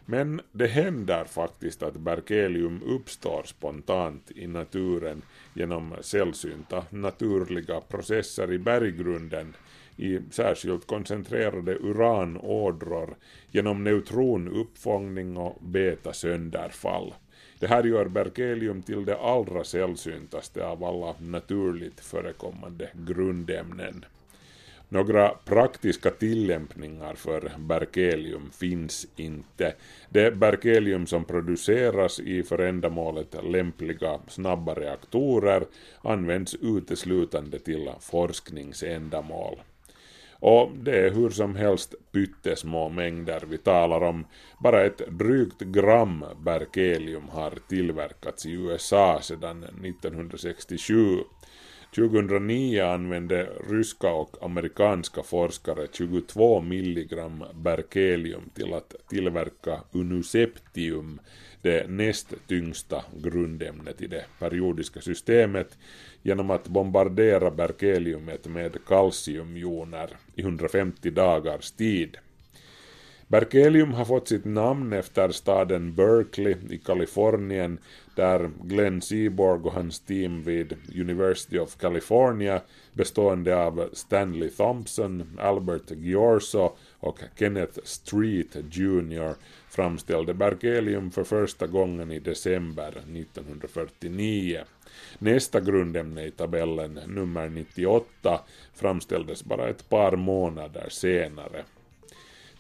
Men 0.06 0.42
det 0.52 0.68
händer 0.68 1.26
faktiskt 1.26 1.84
att 1.84 1.98
berkelium 1.98 2.82
uppstår 2.86 3.44
spontant 3.44 4.32
i 4.36 4.48
naturen 4.48 5.22
genom 5.54 5.96
sällsynta 6.02 6.86
naturliga 6.90 7.82
processer 7.82 8.54
i 8.54 8.60
berggrunden 8.60 9.56
i 9.98 10.20
särskilt 10.32 10.88
koncentrerade 10.88 11.76
uranådror 11.76 13.16
genom 13.52 13.84
neutronuppfångning 13.84 15.38
och 15.38 15.58
beta-sönderfall. 15.62 17.14
Det 17.60 17.68
här 17.68 17.84
gör 17.84 18.06
berkelium 18.06 18.82
till 18.82 19.06
det 19.06 19.18
allra 19.18 19.64
sällsyntaste 19.64 20.66
av 20.66 20.84
alla 20.84 21.16
naturligt 21.20 22.00
förekommande 22.00 22.90
grundämnen. 22.94 24.06
Några 24.90 25.30
praktiska 25.30 26.12
tillämpningar 26.12 27.14
för 27.14 27.52
berkelium 27.58 28.52
finns 28.52 29.08
inte. 29.16 29.74
Det 30.10 30.32
berkelium 30.32 31.08
som 31.08 31.26
produceras 31.26 32.20
i 32.20 32.44
för 32.44 32.60
ändamålet 32.60 33.36
lämpliga 33.44 34.20
snabba 34.28 34.74
reaktorer 34.74 35.66
används 36.02 36.56
uteslutande 36.62 37.60
till 37.60 37.90
forskningsändamål. 38.00 39.60
Och 40.40 40.72
det 40.72 41.00
är 41.00 41.12
hur 41.12 41.30
som 41.30 41.56
helst 41.56 41.96
pyttesmå 42.12 42.90
mängder 42.90 43.44
vi 43.50 43.58
talar 43.58 44.02
om. 44.02 44.26
Bara 44.60 44.84
ett 44.84 45.02
drygt 45.10 45.62
gram 45.62 46.26
berkelium 46.46 47.30
har 47.30 47.54
tillverkats 47.70 48.46
i 48.46 48.52
USA 48.52 49.20
sedan 49.22 49.64
1967. 49.64 51.20
2009 51.96 52.82
använde 52.82 53.50
ryska 53.70 54.12
och 54.12 54.38
amerikanska 54.42 55.24
forskare 55.24 55.88
22 55.92 56.62
milligram 56.62 57.44
berkelium 57.54 58.50
till 58.54 58.74
att 58.74 58.96
tillverka 59.10 59.82
unuseptium, 59.92 61.20
det 61.62 61.90
näst 61.90 62.34
tyngsta 62.48 63.04
grundämnet 63.24 64.02
i 64.02 64.08
det 64.08 64.26
periodiska 64.40 65.02
systemet, 65.02 65.78
genom 66.24 66.52
att 66.52 66.68
bombardera 66.68 67.52
berkeliumet 67.52 68.48
med 68.48 68.78
kalciumjoner 68.88 70.10
i 70.36 70.42
150 70.42 71.10
dagars 71.10 71.72
tid. 71.72 72.18
Berkelium 73.28 73.94
har 73.94 74.06
fått 74.06 74.28
sitt 74.28 74.46
namn 74.46 74.94
efter 74.94 75.30
staden 75.30 75.96
Berkeley 75.96 76.56
i 76.70 76.78
Kalifornien 76.78 77.80
där 78.16 78.52
Glenn 78.64 79.02
Seaborg 79.02 79.62
och 79.64 79.74
hans 79.74 80.00
team 80.00 80.44
vid 80.44 80.78
University 80.96 81.60
of 81.60 81.78
California 81.78 82.62
bestående 82.94 83.58
av 83.58 83.90
Stanley 83.94 84.50
Thompson, 84.50 85.38
Albert 85.40 85.92
Giorso 85.92 86.72
och 87.00 87.20
Kenneth 87.38 87.80
Street 87.84 88.56
Jr 88.72 89.36
framställde 89.76 90.34
berkelium 90.34 91.12
för 91.12 91.24
första 91.24 91.68
gången 91.68 92.12
i 92.12 92.20
december 92.20 92.88
1949. 92.88 94.62
Nästa 95.20 95.60
grundämne 95.60 96.26
i 96.26 96.32
tabellen, 96.32 97.00
nummer 97.08 97.50
98, 97.50 98.42
framställdes 98.74 99.44
bara 99.44 99.70
ett 99.70 99.90
par 99.90 100.16
månader 100.16 100.90
senare. 100.90 101.64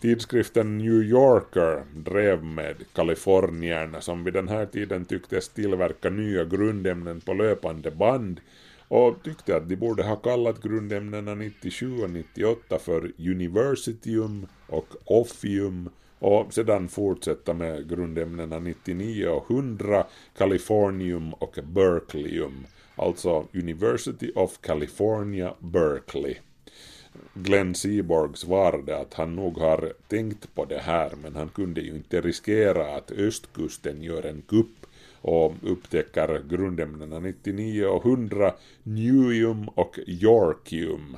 Tidskriften 0.05 0.77
New 0.77 1.03
Yorker 1.03 1.83
drev 1.95 2.43
med 2.43 2.75
kalifornierna 2.93 4.01
som 4.01 4.23
vid 4.23 4.33
den 4.33 4.47
här 4.47 4.65
tiden 4.65 5.05
tycktes 5.05 5.49
tillverka 5.49 6.09
nya 6.09 6.45
grundämnen 6.45 7.21
på 7.21 7.33
löpande 7.33 7.91
band 7.91 8.41
och 8.87 9.23
tyckte 9.23 9.55
att 9.55 9.69
de 9.69 9.75
borde 9.75 10.03
ha 10.03 10.15
kallat 10.15 10.61
grundämnena 10.61 11.35
97 11.35 12.03
och 12.03 12.09
98 12.09 12.79
för 12.79 13.11
Universitium 13.17 14.47
och 14.67 14.87
Offium 15.05 15.89
och 16.19 16.53
sedan 16.53 16.87
fortsätta 16.87 17.53
med 17.53 17.89
grundämnena 17.89 18.59
99 18.59 19.27
och 19.27 19.51
100, 19.51 20.05
Californium 20.37 21.33
och 21.33 21.59
Berkeleyum, 21.63 22.65
alltså 22.95 23.47
University 23.53 24.31
of 24.35 24.61
California, 24.61 25.53
Berkeley. 25.59 26.35
Glenn 27.37 27.75
Seaborg 27.75 28.37
svarade 28.37 28.97
att 28.97 29.13
han 29.13 29.35
nog 29.35 29.57
har 29.57 29.93
tänkt 30.07 30.55
på 30.55 30.65
det 30.65 30.77
här 30.77 31.11
men 31.23 31.35
han 31.35 31.49
kunde 31.49 31.81
ju 31.81 31.95
inte 31.95 32.21
riskera 32.21 32.95
att 32.95 33.11
östkusten 33.11 34.03
gör 34.03 34.25
en 34.25 34.41
kupp 34.41 34.85
och 35.21 35.53
upptäcker 35.61 36.41
grundämnena 36.49 37.19
99 37.19 37.85
och 37.85 38.05
100 38.05 38.53
Newium 38.83 39.67
och 39.67 39.99
Yorkium. 40.07 41.17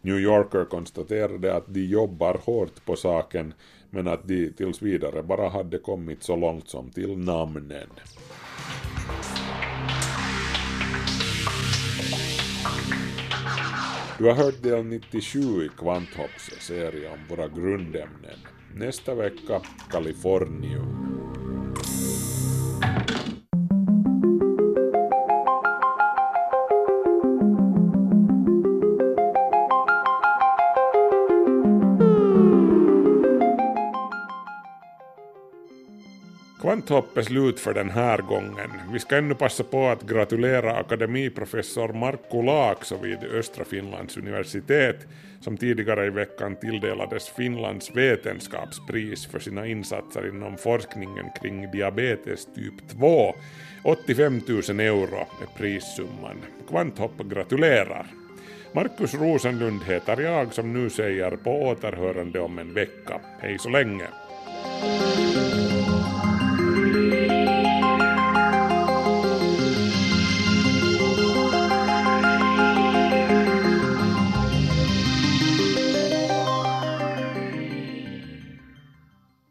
New 0.00 0.18
Yorker 0.18 0.64
konstaterade 0.64 1.54
att 1.54 1.74
de 1.74 1.84
jobbar 1.84 2.40
hårt 2.44 2.84
på 2.84 2.96
saken 2.96 3.54
men 3.90 4.08
att 4.08 4.28
de 4.28 4.50
tills 4.50 4.82
vidare 4.82 5.22
bara 5.22 5.48
hade 5.48 5.78
kommit 5.78 6.22
så 6.22 6.36
långt 6.36 6.68
som 6.68 6.90
till 6.90 7.18
namnen. 7.18 7.88
Du 14.18 14.24
har 14.26 14.34
hört 14.34 14.62
del 14.62 14.84
97 14.84 15.64
i 15.64 15.68
Kvanthopps 15.78 16.50
serie 16.60 17.10
om 17.10 17.18
våra 17.28 17.48
grundämnen. 17.48 18.38
Nästa 18.74 19.14
vecka 19.14 19.62
Kalifornium. 19.90 21.27
Kvanthopp 36.88 37.18
är 37.18 37.22
slut 37.22 37.60
för 37.60 37.74
den 37.74 37.90
här 37.90 38.18
gången. 38.18 38.70
Vi 38.92 38.98
ska 38.98 39.16
ännu 39.16 39.34
passa 39.34 39.64
på 39.64 39.88
att 39.88 40.02
gratulera 40.02 40.76
akademiprofessor 40.76 41.92
Markku 41.92 42.42
Laakso 42.42 42.96
vid 43.02 43.18
Östra 43.24 43.64
Finlands 43.64 44.16
universitet 44.16 44.96
som 45.40 45.56
tidigare 45.56 46.06
i 46.06 46.10
veckan 46.10 46.56
tilldelades 46.56 47.28
Finlands 47.28 47.90
vetenskapspris 47.96 49.26
för 49.26 49.38
sina 49.38 49.66
insatser 49.66 50.28
inom 50.28 50.56
forskningen 50.56 51.26
kring 51.42 51.70
diabetes 51.70 52.48
typ 52.54 52.88
2. 52.98 53.34
85 53.84 54.40
000 54.48 54.80
euro 54.80 55.26
är 55.42 55.58
prissumman. 55.58 56.42
Kvanthopp 56.68 57.18
gratulerar. 57.18 58.06
Markus 58.72 59.14
Rosenlund 59.14 59.82
heter 59.82 60.20
jag 60.20 60.54
som 60.54 60.72
nu 60.72 60.90
säger 60.90 61.30
på 61.30 61.50
återhörande 61.50 62.40
om 62.40 62.58
en 62.58 62.74
vecka. 62.74 63.20
Hej 63.40 63.58
så 63.58 63.68
länge! 63.68 64.06